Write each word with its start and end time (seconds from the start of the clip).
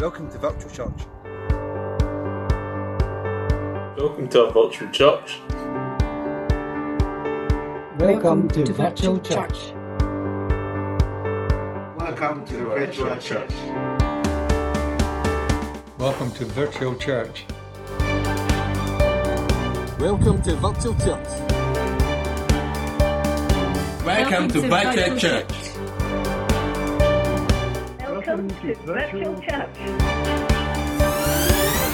Welcome 0.00 0.30
to 0.30 0.38
Virtual 0.38 0.70
Church. 0.70 0.92
Welcome 3.98 4.28
to 4.28 4.44
our 4.44 4.52
virtual 4.52 4.90
church. 4.92 5.40
Welcome 7.98 8.48
to 8.50 8.72
Virtual 8.72 9.18
Church. 9.18 9.72
Welcome 11.98 12.46
to 12.46 12.64
Virtual 12.64 13.18
Church. 13.18 13.52
Welcome 15.98 16.30
to 16.30 16.44
Virtual 16.44 16.94
Church. 16.94 17.44
Welcome 19.98 20.42
to 20.42 20.54
Virtual 20.54 20.94
Church. 20.94 21.28
Welcome 24.04 24.48
to 24.48 24.60
Virtual 24.60 25.16
Church. 25.18 25.67
Welcome 28.38 28.60
to 28.60 28.74
Virtual 28.86 29.34
Church. 29.40 29.78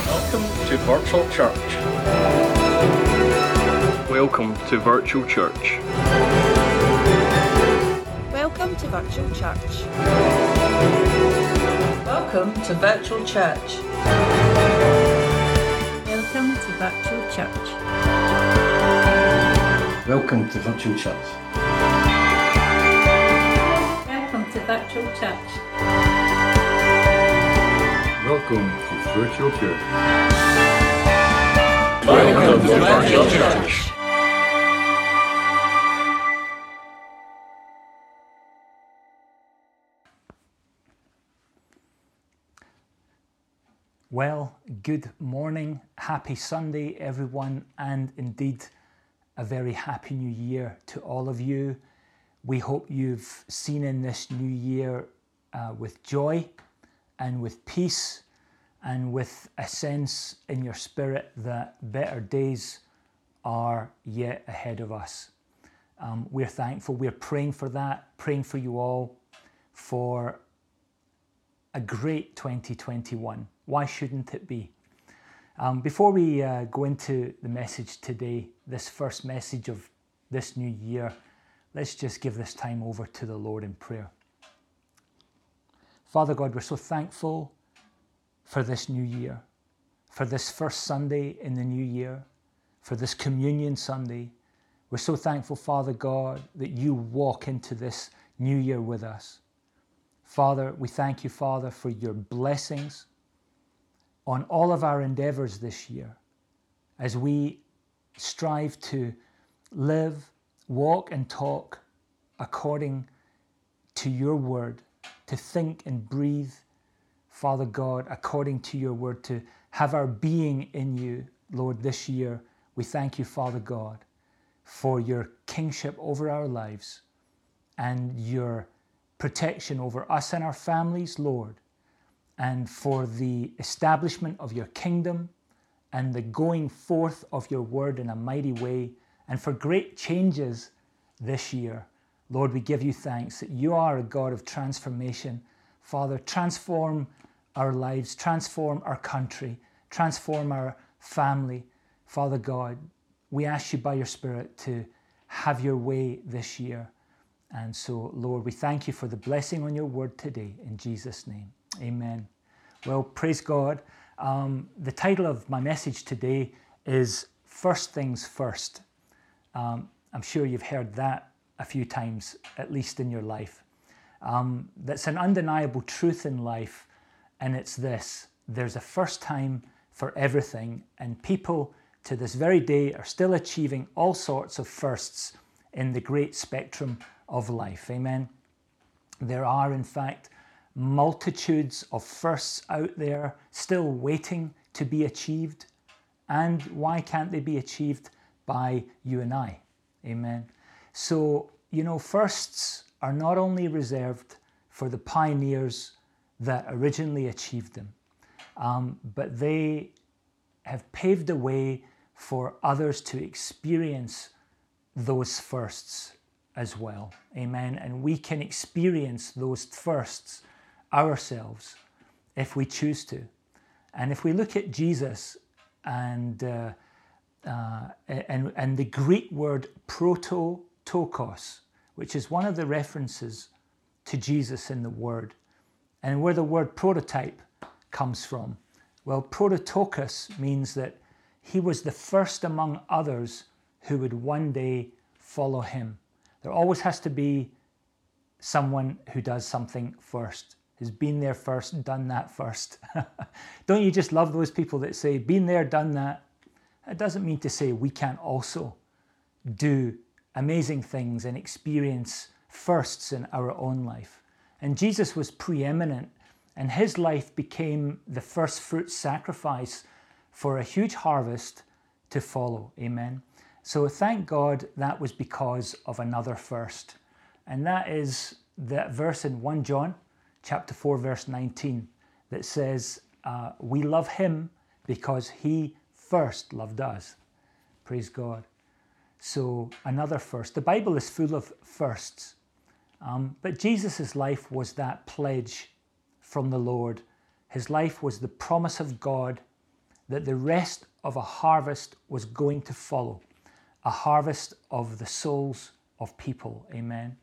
Welcome 0.06 0.44
to 0.68 0.76
Virtual 0.76 1.26
Church. 1.30 1.76
Welcome 4.10 4.54
to 4.66 4.78
Virtual 4.78 5.24
Church. 5.24 5.78
Welcome 8.30 8.76
to 8.76 8.86
Virtual 8.88 9.30
Church. 9.30 9.86
Welcome 12.04 12.52
to 12.52 12.74
Virtual 12.74 13.24
Church. 13.24 13.78
Welcome 16.06 16.58
to 16.60 16.72
Virtual 16.72 17.30
Church. 17.30 17.70
Welcome 20.06 20.50
to 20.50 20.60
Virtual 20.60 20.94
Church. 20.98 21.26
Welcome 28.24 28.70
to 28.70 28.95
Virtual 29.12 29.51
Church. 29.51 29.83
Welcome 32.06 32.66
to 32.66 32.78
Virtual 32.78 33.28
Church. 33.28 33.91
Well, 44.11 44.56
good 44.83 45.11
morning, 45.20 45.83
happy 45.98 46.34
Sunday, 46.34 46.94
everyone, 46.94 47.66
and 47.77 48.11
indeed 48.16 48.64
a 49.36 49.44
very 49.44 49.75
happy 49.75 50.14
new 50.14 50.33
year 50.33 50.78
to 50.86 51.00
all 51.00 51.28
of 51.28 51.42
you. 51.42 51.77
We 52.42 52.59
hope 52.59 52.86
you've 52.88 53.44
seen 53.48 53.84
in 53.84 54.00
this 54.00 54.31
new 54.31 54.48
year 54.48 55.09
uh, 55.53 55.75
with 55.78 56.03
joy 56.03 56.48
and 57.18 57.40
with 57.40 57.64
peace 57.66 58.22
and 58.84 59.12
with 59.12 59.48
a 59.58 59.66
sense 59.66 60.36
in 60.48 60.62
your 60.62 60.74
spirit 60.74 61.32
that 61.36 61.76
better 61.92 62.20
days 62.20 62.80
are 63.44 63.90
yet 64.04 64.44
ahead 64.46 64.80
of 64.80 64.92
us. 64.92 65.30
Um, 66.00 66.26
we're 66.30 66.46
thankful, 66.46 66.94
we're 66.94 67.10
praying 67.10 67.52
for 67.52 67.68
that, 67.70 68.08
praying 68.18 68.44
for 68.44 68.58
you 68.58 68.78
all 68.78 69.16
for 69.72 70.40
a 71.74 71.80
great 71.80 72.36
2021. 72.36 73.46
Why 73.66 73.86
shouldn't 73.86 74.34
it 74.34 74.46
be? 74.46 74.70
Um, 75.58 75.80
before 75.80 76.10
we 76.10 76.42
uh, 76.42 76.64
go 76.64 76.84
into 76.84 77.32
the 77.42 77.48
message 77.48 78.00
today, 78.00 78.48
this 78.66 78.88
first 78.88 79.24
message 79.24 79.68
of 79.68 79.88
this 80.30 80.56
new 80.56 80.68
year, 80.68 81.12
let's 81.74 81.94
just 81.94 82.20
give 82.20 82.36
this 82.36 82.54
time 82.54 82.82
over 82.82 83.06
to 83.06 83.26
the 83.26 83.36
Lord 83.36 83.62
in 83.62 83.74
prayer. 83.74 84.10
Father 86.14 86.32
God, 86.32 86.54
we're 86.54 86.60
so 86.60 86.76
thankful 86.76 87.50
for 88.44 88.62
this 88.62 88.88
new 88.88 89.02
year, 89.02 89.42
for 90.12 90.24
this 90.24 90.48
first 90.48 90.84
Sunday 90.84 91.36
in 91.40 91.54
the 91.54 91.64
new 91.64 91.82
year, 91.82 92.24
for 92.82 92.94
this 92.94 93.14
communion 93.14 93.74
Sunday. 93.74 94.30
We're 94.90 94.98
so 94.98 95.16
thankful, 95.16 95.56
Father 95.56 95.92
God, 95.92 96.41
that 96.54 96.70
you 96.70 96.94
walk 96.94 97.48
into 97.48 97.74
this 97.74 98.10
new 98.38 98.56
year 98.56 98.80
with 98.80 99.03
us. 99.03 99.41
Father, 100.22 100.72
we 100.78 100.86
thank 100.86 101.24
you, 101.24 101.30
Father, 101.30 101.72
for 101.72 101.91
your 101.91 102.12
blessings 102.14 103.06
on 104.24 104.44
all 104.44 104.72
of 104.72 104.84
our 104.84 105.03
endeavors 105.03 105.58
this 105.58 105.91
year 105.91 106.16
as 107.00 107.16
we 107.16 107.58
strive 108.16 108.78
to 108.82 109.12
live, 109.72 110.30
walk, 110.69 111.10
and 111.10 111.28
talk 111.28 111.80
according 112.38 113.04
to 113.97 114.08
your 114.08 114.36
word, 114.36 114.80
to 115.26 115.36
think 115.36 115.82
and 115.86 116.08
breathe, 116.08 116.52
Father 117.28 117.64
God, 117.64 118.06
according 118.10 118.60
to 118.60 118.78
your 118.78 118.94
word, 118.94 119.24
to 119.24 119.42
have 119.70 119.94
our 119.94 120.06
being 120.06 120.68
in 120.72 120.96
you, 120.96 121.26
Lord, 121.52 121.82
this 121.82 122.08
year. 122.08 122.42
We 122.76 122.84
thank 122.84 123.18
you, 123.18 123.24
Father 123.24 123.60
God, 123.60 123.98
for 124.64 125.00
your 125.00 125.30
kingship 125.46 125.96
over 125.98 126.30
our 126.30 126.46
lives 126.48 127.02
and 127.78 128.18
your 128.18 128.68
protection 129.18 129.80
over 129.80 130.10
us 130.10 130.32
and 130.32 130.44
our 130.44 130.52
families, 130.52 131.18
Lord 131.18 131.56
and 132.38 132.68
for 132.68 133.06
the 133.06 133.52
establishment 133.58 134.36
of 134.41 134.52
your 134.52 134.66
kingdom 134.66 135.28
and 135.92 136.12
the 136.12 136.22
going 136.22 136.68
forth 136.68 137.24
of 137.32 137.48
your 137.50 137.62
word 137.62 137.98
in 137.98 138.10
a 138.10 138.16
mighty 138.16 138.52
way, 138.52 138.91
and 139.28 139.41
for 139.41 139.52
great 139.52 139.96
changes 139.96 140.70
this 141.20 141.52
year. 141.52 141.86
Lord, 142.34 142.53
we 142.53 142.59
give 142.59 142.83
you 142.83 142.93
thanks 142.93 143.39
that 143.39 143.50
you 143.50 143.75
are 143.75 143.99
a 143.99 144.03
God 144.03 144.33
of 144.33 144.45
transformation. 144.45 145.41
Father, 145.83 146.19
transform 146.19 147.06
our 147.55 147.72
lives, 147.72 148.17
transform 148.17 148.83
our 148.84 148.97
country, 148.97 149.56
transform 149.89 150.50
our 150.50 150.77
family. 150.99 151.62
Father 152.06 152.37
God, 152.37 152.77
we 153.31 153.45
ask 153.45 153.72
you 153.72 153.78
by 153.78 153.95
your 153.95 154.05
Spirit 154.05 154.59
to 154.59 154.84
have 155.28 155.61
your 155.61 155.77
way 155.77 156.19
this 156.27 156.59
year. 156.59 156.91
And 157.53 157.75
so, 157.75 158.11
Lord, 158.12 158.45
we 158.45 158.51
thank 158.51 158.89
you 158.89 158.93
for 158.93 159.06
the 159.06 159.16
blessing 159.16 159.62
on 159.62 159.77
your 159.77 159.84
word 159.84 160.19
today 160.19 160.56
in 160.66 160.77
Jesus' 160.77 161.28
name. 161.28 161.53
Amen. 161.81 162.27
Well, 162.84 163.05
praise 163.05 163.41
God. 163.41 163.81
Um, 164.19 164.69
the 164.78 164.91
title 164.91 165.27
of 165.27 165.49
my 165.49 165.61
message 165.61 166.05
today 166.05 166.51
is 166.84 167.28
First 167.45 167.95
Things 167.95 168.27
First. 168.27 168.81
Um, 169.55 169.89
I'm 170.12 170.22
sure 170.22 170.45
you've 170.47 170.62
heard 170.62 170.97
that 170.97 171.31
a 171.59 171.65
few 171.65 171.84
times, 171.84 172.37
at 172.59 172.72
least 172.72 173.00
in 173.00 173.10
your 173.10 173.22
life. 173.22 173.62
Um, 174.22 174.69
that's 174.76 175.06
an 175.06 175.19
undeniable 175.19 175.82
truth 175.82 176.26
in 176.26 176.44
life, 176.44 176.87
and 177.41 177.54
it's 177.54 177.76
this 177.76 178.28
there's 178.48 178.76
a 178.76 178.81
first 178.81 179.22
time 179.22 179.62
for 179.92 180.16
everything, 180.19 180.82
and 180.98 181.22
people 181.22 181.72
to 182.04 182.16
this 182.16 182.34
very 182.34 182.60
day 182.60 182.92
are 182.92 183.04
still 183.04 183.34
achieving 183.34 183.87
all 183.94 184.15
sorts 184.15 184.59
of 184.59 184.69
firsts 184.69 185.32
in 185.72 185.92
the 185.92 186.00
great 186.00 186.34
spectrum 186.34 186.98
of 187.28 187.48
life. 187.48 187.91
Amen. 187.91 188.28
There 189.21 189.44
are, 189.44 189.72
in 189.72 189.84
fact, 189.84 190.28
multitudes 190.75 191.86
of 191.92 192.04
firsts 192.04 192.62
out 192.69 192.91
there 192.97 193.36
still 193.50 193.92
waiting 193.92 194.53
to 194.75 194.84
be 194.84 195.04
achieved. 195.04 195.66
And 196.28 196.62
why 196.65 197.00
can't 197.00 197.31
they 197.31 197.41
be 197.41 197.59
achieved 197.59 198.10
by 198.47 198.84
you 199.04 199.21
and 199.21 199.32
I? 199.32 199.60
Amen. 200.04 200.47
So, 200.94 201.50
you 201.71 201.82
know, 201.82 201.99
firsts 201.99 202.84
are 203.03 203.12
not 203.12 203.37
only 203.37 203.66
reserved 203.69 204.37
for 204.71 204.88
the 204.88 204.97
pioneers 204.97 205.93
that 206.41 206.65
originally 206.69 207.27
achieved 207.27 207.75
them, 207.75 207.93
um, 208.56 208.99
but 209.16 209.38
they 209.38 209.91
have 210.62 210.91
paved 210.93 211.27
the 211.27 211.37
way 211.37 211.84
for 212.15 212.54
others 212.62 213.00
to 213.00 213.22
experience 213.22 214.31
those 214.94 215.41
firsts 215.41 216.12
as 216.54 216.78
well. 216.78 217.12
Amen. 217.37 217.77
And 217.77 218.00
we 218.00 218.16
can 218.16 218.41
experience 218.41 219.33
those 219.33 219.65
firsts 219.65 220.43
ourselves 220.93 221.75
if 222.37 222.54
we 222.54 222.65
choose 222.65 223.04
to. 223.06 223.21
And 223.95 224.13
if 224.13 224.22
we 224.22 224.33
look 224.33 224.54
at 224.54 224.71
Jesus 224.71 225.36
and, 225.84 226.42
uh, 226.45 226.71
uh, 227.45 227.89
and, 228.07 228.53
and 228.54 228.77
the 228.77 228.84
Greek 228.84 229.30
word 229.33 229.66
prototokos, 230.84 231.60
which 231.95 232.15
is 232.15 232.31
one 232.31 232.45
of 232.45 232.57
the 232.57 232.66
references 232.66 233.48
to 234.04 234.16
Jesus 234.16 234.71
in 234.71 234.83
the 234.83 234.91
Word, 234.91 235.34
and 236.03 236.21
where 236.21 236.34
the 236.34 236.42
word 236.42 236.77
prototype 236.77 237.41
comes 237.91 238.25
from. 238.27 238.57
Well, 239.04 239.22
prototokos 239.22 240.31
means 240.39 240.75
that 240.75 240.97
he 241.41 241.60
was 241.60 241.83
the 241.83 241.92
first 241.92 242.45
among 242.45 242.81
others 242.89 243.45
who 243.83 243.98
would 243.98 244.13
one 244.13 244.53
day 244.53 244.91
follow 245.19 245.60
him. 245.60 245.98
There 246.42 246.53
always 246.53 246.81
has 246.81 247.01
to 247.01 247.10
be 247.10 247.51
someone 248.39 248.98
who 249.13 249.22
does 249.22 249.47
something 249.47 249.95
first 249.98 250.57
who's 250.78 250.91
been 250.91 251.21
there 251.21 251.34
first, 251.34 251.84
done 251.84 252.09
that 252.09 252.30
first. 252.30 252.78
Don't 253.66 253.83
you 253.83 253.91
just 253.91 254.13
love 254.13 254.33
those 254.33 254.51
people 254.51 254.78
that 254.80 254.97
say, 254.97 255.19
been 255.19 255.47
there, 255.47 255.65
done 255.65 255.92
that? 255.92 256.25
It 256.87 256.99
doesn't 256.99 257.25
mean 257.25 257.38
to 257.38 257.49
say 257.49 257.73
we 257.73 257.90
can't 257.90 258.19
also 258.19 258.75
do 259.54 259.97
amazing 260.37 260.83
things 260.83 261.25
and 261.25 261.37
experience 261.37 262.28
firsts 262.49 263.12
in 263.12 263.26
our 263.33 263.52
own 263.52 263.85
life. 263.85 264.23
And 264.61 264.76
Jesus 264.78 265.16
was 265.16 265.31
preeminent 265.31 266.11
And 266.57 266.71
his 266.71 266.99
life 266.99 267.35
became 267.35 268.00
the 268.07 268.21
first 268.21 268.61
fruit 268.61 268.90
sacrifice 268.90 269.85
for 270.31 270.59
a 270.59 270.62
huge 270.62 270.95
harvest 270.95 271.62
to 272.11 272.21
follow. 272.21 272.73
Amen. 272.78 273.23
So 273.62 273.88
thank 273.88 274.26
God 274.26 274.69
that 274.76 275.00
was 275.00 275.12
because 275.12 275.75
of 275.87 276.00
another 276.00 276.35
first. 276.37 276.97
And 277.47 277.66
that 277.66 277.88
is 277.88 278.37
that 278.59 278.92
verse 278.92 279.25
in 279.25 279.40
1 279.40 279.64
John 279.64 279.95
chapter 280.42 280.75
4, 280.75 280.99
verse 280.99 281.28
19, 281.28 281.88
that 282.30 282.45
says, 282.45 283.00
uh, 283.25 283.52
We 283.59 283.83
love 283.83 284.09
him 284.09 284.50
because 284.87 285.28
he 285.28 285.76
first 285.92 286.52
loved 286.52 286.80
us. 286.80 287.16
Praise 287.85 288.09
God. 288.09 288.45
So, 289.26 289.71
another 289.87 290.18
first. 290.18 290.54
The 290.54 290.61
Bible 290.61 290.99
is 290.99 291.09
full 291.09 291.35
of 291.35 291.50
firsts. 291.62 292.35
Um, 293.00 293.35
but 293.40 293.59
Jesus' 293.59 294.14
life 294.14 294.52
was 294.52 294.75
that 294.75 295.06
pledge 295.06 295.71
from 296.21 296.50
the 296.50 296.59
Lord. 296.59 297.00
His 297.49 297.71
life 297.71 298.02
was 298.02 298.18
the 298.18 298.28
promise 298.28 298.80
of 298.80 299.00
God 299.00 299.40
that 300.11 300.26
the 300.26 300.37
rest 300.37 300.85
of 301.04 301.16
a 301.16 301.23
harvest 301.23 301.97
was 302.11 302.26
going 302.26 302.61
to 302.62 302.75
follow 302.75 303.23
a 303.87 303.90
harvest 303.90 304.52
of 304.71 304.99
the 304.99 305.06
souls 305.06 305.70
of 306.00 306.14
people. 306.18 306.66
Amen. 306.75 307.16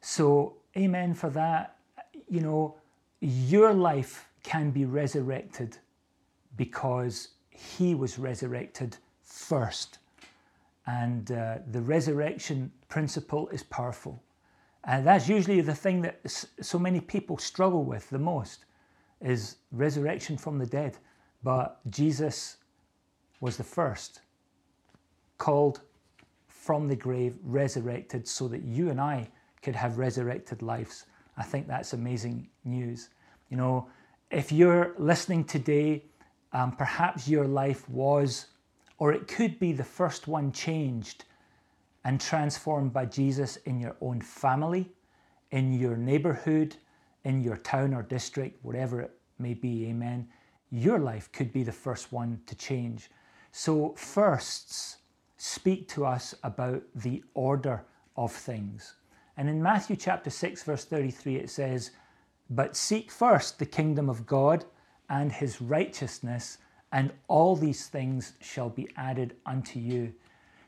So, 0.00 0.56
amen 0.74 1.12
for 1.12 1.28
that. 1.28 1.76
You 2.30 2.40
know, 2.40 2.76
your 3.20 3.74
life 3.74 4.26
can 4.42 4.70
be 4.70 4.86
resurrected 4.86 5.76
because 6.56 7.28
he 7.50 7.94
was 7.94 8.18
resurrected 8.18 8.96
first. 9.22 9.98
And 10.98 11.30
uh, 11.30 11.58
the 11.70 11.82
resurrection 11.82 12.72
principle 12.88 13.48
is 13.48 13.62
powerful. 13.62 14.22
And 14.84 15.06
that's 15.06 15.28
usually 15.28 15.60
the 15.60 15.74
thing 15.74 16.02
that 16.02 16.20
so 16.60 16.78
many 16.78 17.00
people 17.00 17.38
struggle 17.38 17.84
with 17.84 18.10
the 18.10 18.18
most 18.18 18.64
is 19.20 19.56
resurrection 19.70 20.36
from 20.36 20.58
the 20.58 20.66
dead. 20.66 20.96
But 21.42 21.78
Jesus 21.90 22.56
was 23.40 23.56
the 23.56 23.64
first, 23.64 24.20
called 25.38 25.80
from 26.48 26.88
the 26.88 26.96
grave, 26.96 27.34
resurrected, 27.44 28.26
so 28.26 28.48
that 28.48 28.62
you 28.62 28.90
and 28.90 29.00
I 29.00 29.28
could 29.62 29.76
have 29.76 29.98
resurrected 29.98 30.62
lives. 30.62 31.06
I 31.36 31.44
think 31.44 31.68
that's 31.68 31.92
amazing 31.92 32.48
news. 32.64 33.10
You 33.50 33.56
know, 33.56 33.88
if 34.30 34.50
you're 34.50 34.94
listening 34.98 35.44
today, 35.44 36.04
um, 36.52 36.72
perhaps 36.72 37.28
your 37.28 37.46
life 37.46 37.88
was, 37.88 38.46
or 39.00 39.12
it 39.12 39.26
could 39.26 39.58
be 39.58 39.72
the 39.72 39.82
first 39.82 40.28
one 40.28 40.52
changed 40.52 41.24
and 42.04 42.20
transformed 42.20 42.92
by 42.92 43.06
Jesus 43.06 43.56
in 43.56 43.80
your 43.80 43.96
own 44.00 44.20
family, 44.20 44.88
in 45.50 45.72
your 45.72 45.96
neighborhood, 45.96 46.76
in 47.24 47.40
your 47.42 47.56
town 47.56 47.94
or 47.94 48.02
district, 48.02 48.62
whatever 48.62 49.00
it 49.00 49.10
may 49.38 49.54
be. 49.54 49.86
Amen. 49.86 50.28
Your 50.70 50.98
life 50.98 51.32
could 51.32 51.52
be 51.52 51.62
the 51.62 51.72
first 51.72 52.12
one 52.12 52.40
to 52.46 52.54
change. 52.54 53.10
So, 53.52 53.94
firsts 53.96 54.98
speak 55.38 55.88
to 55.88 56.04
us 56.04 56.34
about 56.44 56.82
the 56.94 57.24
order 57.34 57.82
of 58.16 58.30
things. 58.30 58.94
And 59.36 59.48
in 59.48 59.62
Matthew 59.62 59.96
chapter 59.96 60.28
6, 60.28 60.62
verse 60.62 60.84
33, 60.84 61.36
it 61.36 61.50
says, 61.50 61.92
But 62.50 62.76
seek 62.76 63.10
first 63.10 63.58
the 63.58 63.66
kingdom 63.66 64.10
of 64.10 64.26
God 64.26 64.66
and 65.08 65.32
his 65.32 65.62
righteousness, 65.62 66.58
and 66.92 67.12
all 67.28 67.56
these 67.56 67.86
things 67.86 68.34
shall 68.40 68.68
be 68.68 68.88
added 68.96 69.36
unto 69.46 69.78
you. 69.78 70.12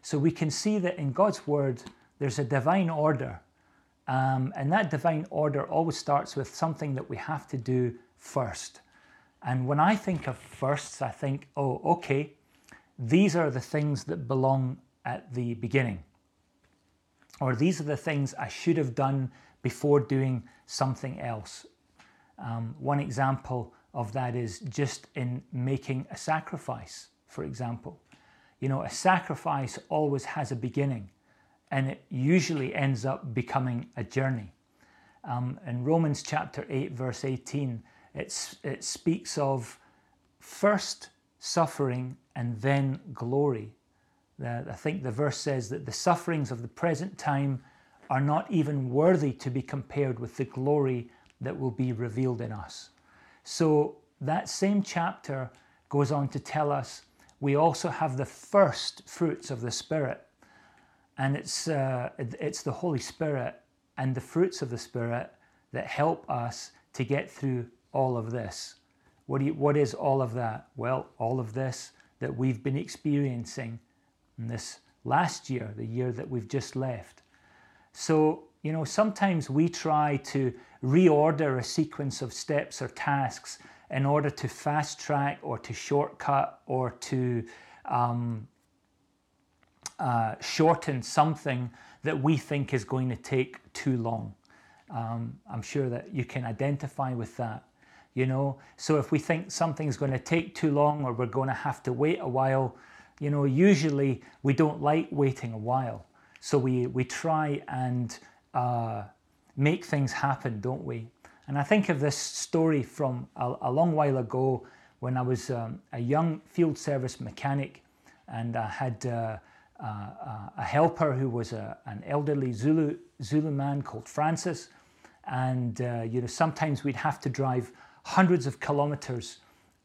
So 0.02 0.18
we 0.18 0.30
can 0.30 0.50
see 0.50 0.78
that 0.78 0.98
in 0.98 1.12
God's 1.12 1.46
word, 1.46 1.82
there's 2.18 2.38
a 2.38 2.44
divine 2.44 2.90
order. 2.90 3.40
Um, 4.08 4.52
and 4.56 4.70
that 4.72 4.90
divine 4.90 5.26
order 5.30 5.64
always 5.64 5.96
starts 5.96 6.36
with 6.36 6.54
something 6.54 6.94
that 6.94 7.08
we 7.08 7.16
have 7.16 7.48
to 7.48 7.56
do 7.56 7.94
first. 8.18 8.80
And 9.44 9.66
when 9.66 9.80
I 9.80 9.96
think 9.96 10.28
of 10.28 10.36
firsts, 10.36 11.02
I 11.02 11.10
think, 11.10 11.48
oh, 11.56 11.80
okay, 11.84 12.32
these 12.98 13.34
are 13.34 13.50
the 13.50 13.60
things 13.60 14.04
that 14.04 14.28
belong 14.28 14.78
at 15.04 15.32
the 15.34 15.54
beginning. 15.54 16.02
Or 17.40 17.56
these 17.56 17.80
are 17.80 17.84
the 17.84 17.96
things 17.96 18.34
I 18.34 18.48
should 18.48 18.76
have 18.76 18.94
done 18.94 19.30
before 19.62 19.98
doing 20.00 20.44
something 20.66 21.20
else. 21.20 21.66
Um, 22.38 22.74
one 22.78 23.00
example 23.00 23.72
of 23.94 24.12
that 24.12 24.34
is 24.34 24.60
just 24.60 25.06
in 25.14 25.42
making 25.52 26.06
a 26.10 26.16
sacrifice, 26.16 27.08
for 27.26 27.44
example. 27.44 28.00
You 28.60 28.68
know, 28.68 28.82
a 28.82 28.90
sacrifice 28.90 29.78
always 29.88 30.24
has 30.24 30.52
a 30.52 30.56
beginning 30.56 31.10
and 31.70 31.88
it 31.88 32.04
usually 32.10 32.74
ends 32.74 33.04
up 33.04 33.34
becoming 33.34 33.86
a 33.96 34.04
journey. 34.04 34.52
Um, 35.24 35.58
in 35.66 35.84
Romans 35.84 36.22
chapter 36.22 36.66
8, 36.68 36.92
verse 36.92 37.24
18, 37.24 37.82
it's, 38.14 38.56
it 38.62 38.84
speaks 38.84 39.38
of 39.38 39.78
first 40.40 41.08
suffering 41.38 42.16
and 42.36 42.60
then 42.60 43.00
glory. 43.12 43.72
I 44.44 44.72
think 44.72 45.02
the 45.02 45.10
verse 45.10 45.38
says 45.38 45.68
that 45.70 45.86
the 45.86 45.92
sufferings 45.92 46.50
of 46.50 46.62
the 46.62 46.68
present 46.68 47.16
time 47.16 47.62
are 48.10 48.20
not 48.20 48.50
even 48.50 48.90
worthy 48.90 49.32
to 49.32 49.50
be 49.50 49.62
compared 49.62 50.18
with 50.18 50.36
the 50.36 50.44
glory 50.44 51.10
that 51.40 51.58
will 51.58 51.70
be 51.70 51.92
revealed 51.92 52.40
in 52.40 52.52
us. 52.52 52.90
So 53.44 53.96
that 54.20 54.48
same 54.48 54.82
chapter 54.82 55.50
goes 55.88 56.12
on 56.12 56.28
to 56.28 56.38
tell 56.38 56.70
us 56.70 57.02
we 57.40 57.56
also 57.56 57.88
have 57.88 58.16
the 58.16 58.24
first 58.24 59.08
fruits 59.08 59.50
of 59.50 59.60
the 59.60 59.70
Spirit. 59.70 60.20
And 61.18 61.36
it's, 61.36 61.68
uh, 61.68 62.10
it's 62.18 62.62
the 62.62 62.72
Holy 62.72 63.00
Spirit 63.00 63.60
and 63.98 64.14
the 64.14 64.20
fruits 64.20 64.62
of 64.62 64.70
the 64.70 64.78
Spirit 64.78 65.30
that 65.72 65.86
help 65.86 66.28
us 66.30 66.70
to 66.94 67.04
get 67.04 67.30
through 67.30 67.66
all 67.92 68.16
of 68.16 68.30
this. 68.30 68.76
What, 69.26 69.42
you, 69.42 69.54
what 69.54 69.76
is 69.76 69.92
all 69.92 70.22
of 70.22 70.34
that? 70.34 70.68
Well, 70.76 71.08
all 71.18 71.40
of 71.40 71.52
this 71.52 71.92
that 72.20 72.36
we've 72.36 72.62
been 72.62 72.76
experiencing 72.76 73.78
in 74.38 74.46
this 74.46 74.78
last 75.04 75.50
year, 75.50 75.72
the 75.76 75.86
year 75.86 76.12
that 76.12 76.28
we've 76.28 76.48
just 76.48 76.76
left. 76.76 77.22
So, 77.92 78.44
you 78.62 78.72
know, 78.72 78.84
sometimes 78.84 79.50
we 79.50 79.68
try 79.68 80.16
to 80.18 80.52
reorder 80.84 81.58
a 81.58 81.62
sequence 81.62 82.22
of 82.22 82.32
steps 82.32 82.80
or 82.80 82.88
tasks 82.88 83.58
in 83.90 84.06
order 84.06 84.30
to 84.30 84.48
fast 84.48 85.00
track 85.00 85.38
or 85.42 85.58
to 85.58 85.72
shortcut 85.72 86.60
or 86.66 86.92
to 86.92 87.44
um, 87.84 88.46
uh, 89.98 90.34
shorten 90.40 91.02
something 91.02 91.70
that 92.02 92.20
we 92.20 92.36
think 92.36 92.72
is 92.72 92.84
going 92.84 93.08
to 93.08 93.16
take 93.16 93.58
too 93.72 93.96
long. 93.96 94.34
Um, 94.90 95.38
I'm 95.50 95.62
sure 95.62 95.88
that 95.88 96.12
you 96.12 96.24
can 96.24 96.44
identify 96.44 97.14
with 97.14 97.36
that. 97.36 97.64
You 98.14 98.26
know, 98.26 98.58
so 98.76 98.98
if 98.98 99.10
we 99.10 99.18
think 99.18 99.50
something's 99.50 99.96
going 99.96 100.12
to 100.12 100.18
take 100.18 100.54
too 100.54 100.70
long 100.70 101.04
or 101.04 101.14
we're 101.14 101.26
going 101.26 101.48
to 101.48 101.54
have 101.54 101.82
to 101.84 101.92
wait 101.94 102.18
a 102.20 102.28
while, 102.28 102.76
you 103.20 103.30
know, 103.30 103.44
usually 103.44 104.22
we 104.42 104.52
don't 104.52 104.82
like 104.82 105.08
waiting 105.10 105.54
a 105.54 105.58
while. 105.58 106.04
So 106.40 106.58
we, 106.58 106.88
we 106.88 107.04
try 107.04 107.62
and 107.68 108.18
uh, 108.54 109.04
make 109.56 109.84
things 109.84 110.12
happen, 110.12 110.60
don't 110.60 110.84
we? 110.84 111.08
And 111.48 111.58
I 111.58 111.62
think 111.62 111.88
of 111.88 112.00
this 112.00 112.16
story 112.16 112.82
from 112.82 113.28
a, 113.36 113.54
a 113.62 113.70
long 113.70 113.92
while 113.92 114.18
ago 114.18 114.66
when 115.00 115.16
I 115.16 115.22
was 115.22 115.50
um, 115.50 115.80
a 115.92 115.98
young 115.98 116.40
field 116.46 116.78
service 116.78 117.20
mechanic 117.20 117.82
and 118.28 118.56
I 118.56 118.68
had 118.68 119.04
uh, 119.04 119.36
uh, 119.82 120.48
a 120.56 120.62
helper 120.62 121.12
who 121.12 121.28
was 121.28 121.52
a, 121.52 121.76
an 121.86 122.02
elderly 122.06 122.52
Zulu, 122.52 122.96
Zulu 123.22 123.50
man 123.50 123.82
called 123.82 124.08
Francis. 124.08 124.68
And, 125.26 125.80
uh, 125.80 126.02
you 126.02 126.20
know, 126.20 126.26
sometimes 126.26 126.84
we'd 126.84 126.96
have 126.96 127.20
to 127.20 127.28
drive 127.28 127.72
hundreds 128.04 128.46
of 128.46 128.60
kilometers 128.60 129.38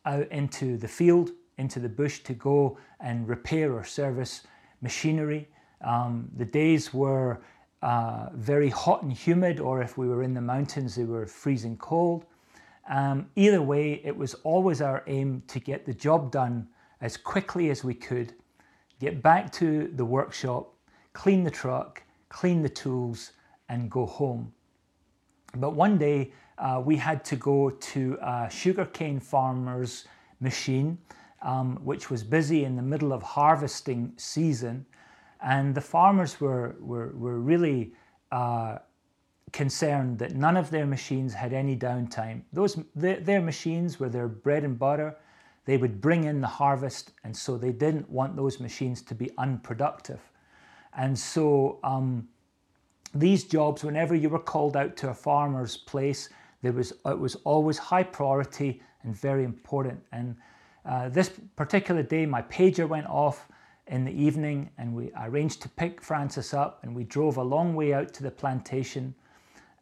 out 0.06 0.28
into 0.32 0.78
the 0.78 0.88
field, 0.88 1.32
into 1.58 1.80
the 1.80 1.90
bush 1.90 2.20
to 2.20 2.34
go 2.34 2.78
and 3.00 3.28
repair 3.28 3.74
or 3.74 3.84
service 3.84 4.46
machinery. 4.82 5.48
Um, 5.82 6.30
the 6.38 6.46
days 6.46 6.94
were 6.94 7.42
uh, 7.81 8.29
very 8.34 8.69
hot 8.69 9.03
and 9.03 9.12
humid, 9.12 9.60
or 9.60 9.81
if 9.81 9.98
we 9.98 10.07
were 10.07 10.24
in 10.24 10.34
the 10.34 10.41
mountains, 10.41 10.96
they 10.96 11.03
were 11.03 11.25
freezing 11.25 11.77
cold. 11.77 12.25
Um, 12.89 13.29
either 13.36 13.62
way, 13.62 14.01
it 14.03 14.15
was 14.15 14.34
always 14.43 14.81
our 14.81 15.03
aim 15.07 15.43
to 15.48 15.60
get 15.60 15.86
the 15.86 15.93
job 15.93 16.31
done 16.31 16.67
as 17.01 17.17
quickly 17.17 17.69
as 17.69 17.84
we 17.84 17.93
could, 17.93 18.34
get 19.00 19.22
back 19.22 19.51
to 19.53 19.91
the 19.96 20.05
workshop, 20.05 20.74
clean 21.13 21.43
the 21.43 21.51
truck, 21.51 22.01
clean 22.29 22.62
the 22.62 22.69
tools, 22.69 23.34
and 23.69 23.91
go 23.91 24.05
home. 24.05 24.51
But 25.55 25.72
one 25.74 25.98
day, 25.98 26.31
uh, 26.57 26.81
we 26.84 26.96
had 26.96 27.24
to 27.25 27.36
go 27.36 27.69
to 27.69 28.17
a 28.22 28.50
sugarcane 28.50 29.19
farmer's 29.19 30.05
machine, 30.39 30.98
um, 31.41 31.77
which 31.84 32.10
was 32.10 32.24
busy 32.24 32.63
in 32.65 32.75
the 32.75 32.81
middle 32.81 33.13
of 33.13 33.22
harvesting 33.22 34.13
season. 34.17 34.86
And 35.39 35.75
the 35.75 35.82
farmers 35.82 36.39
were, 36.39 36.75
were, 36.79 37.12
were 37.15 37.39
really 37.39 37.94
uh, 38.32 38.77
concerned 39.51 40.20
that 40.20 40.36
none 40.36 40.58
of 40.58 40.70
their 40.70 40.86
machines 40.86 41.34
had 41.34 41.53
any 41.53 41.75
downtime. 41.75 42.41
Those, 42.53 42.79
their, 42.96 43.20
their 43.20 43.41
machines 43.41 44.00
were 44.00 44.10
their 44.10 44.27
bread 44.27 44.63
and 44.63 44.77
butter. 44.77 45.15
They 45.65 45.77
would 45.77 46.01
bring 46.01 46.24
in 46.24 46.41
the 46.41 46.48
harvest, 46.48 47.12
and 47.24 47.36
so 47.36 47.58
they 47.58 47.72
didn't 47.72 48.10
want 48.10 48.36
those 48.36 48.60
machines 48.60 49.01
to 49.03 49.15
be 49.15 49.29
unproductive. 49.38 50.22
And 50.96 51.17
so 51.17 51.79
um, 51.84 52.27
these 53.13 53.44
jobs, 53.44 53.84
whenever 53.84 54.15
you 54.15 54.29
were 54.29 54.39
called 54.39 54.75
out 54.75 54.96
to 54.98 55.10
a 55.10 55.13
farmer's 55.13 55.77
place, 55.77 56.29
There 56.63 56.74
was, 56.74 56.91
it 57.06 57.20
was 57.20 57.36
always 57.46 57.77
high 57.77 58.03
priority 58.03 58.82
and 59.03 59.15
very 59.15 59.44
important. 59.44 60.00
And 60.12 60.36
uh, 60.86 61.10
this 61.10 61.29
particular 61.56 62.03
day, 62.03 62.25
my 62.25 62.41
pager 62.41 62.88
went 62.88 63.08
off 63.08 63.48
in 63.88 64.06
the 64.06 64.12
evening, 64.12 64.70
and 64.77 64.94
we 64.94 65.12
arranged 65.20 65.62
to 65.62 65.70
pick 65.70 66.01
Francis 66.01 66.53
up, 66.53 66.79
and 66.84 66.96
we 66.96 67.03
drove 67.03 67.38
a 67.38 67.44
long 67.44 67.75
way 67.75 67.94
out 67.94 68.13
to 68.13 68.24
the 68.24 68.32
plantation, 68.32 69.15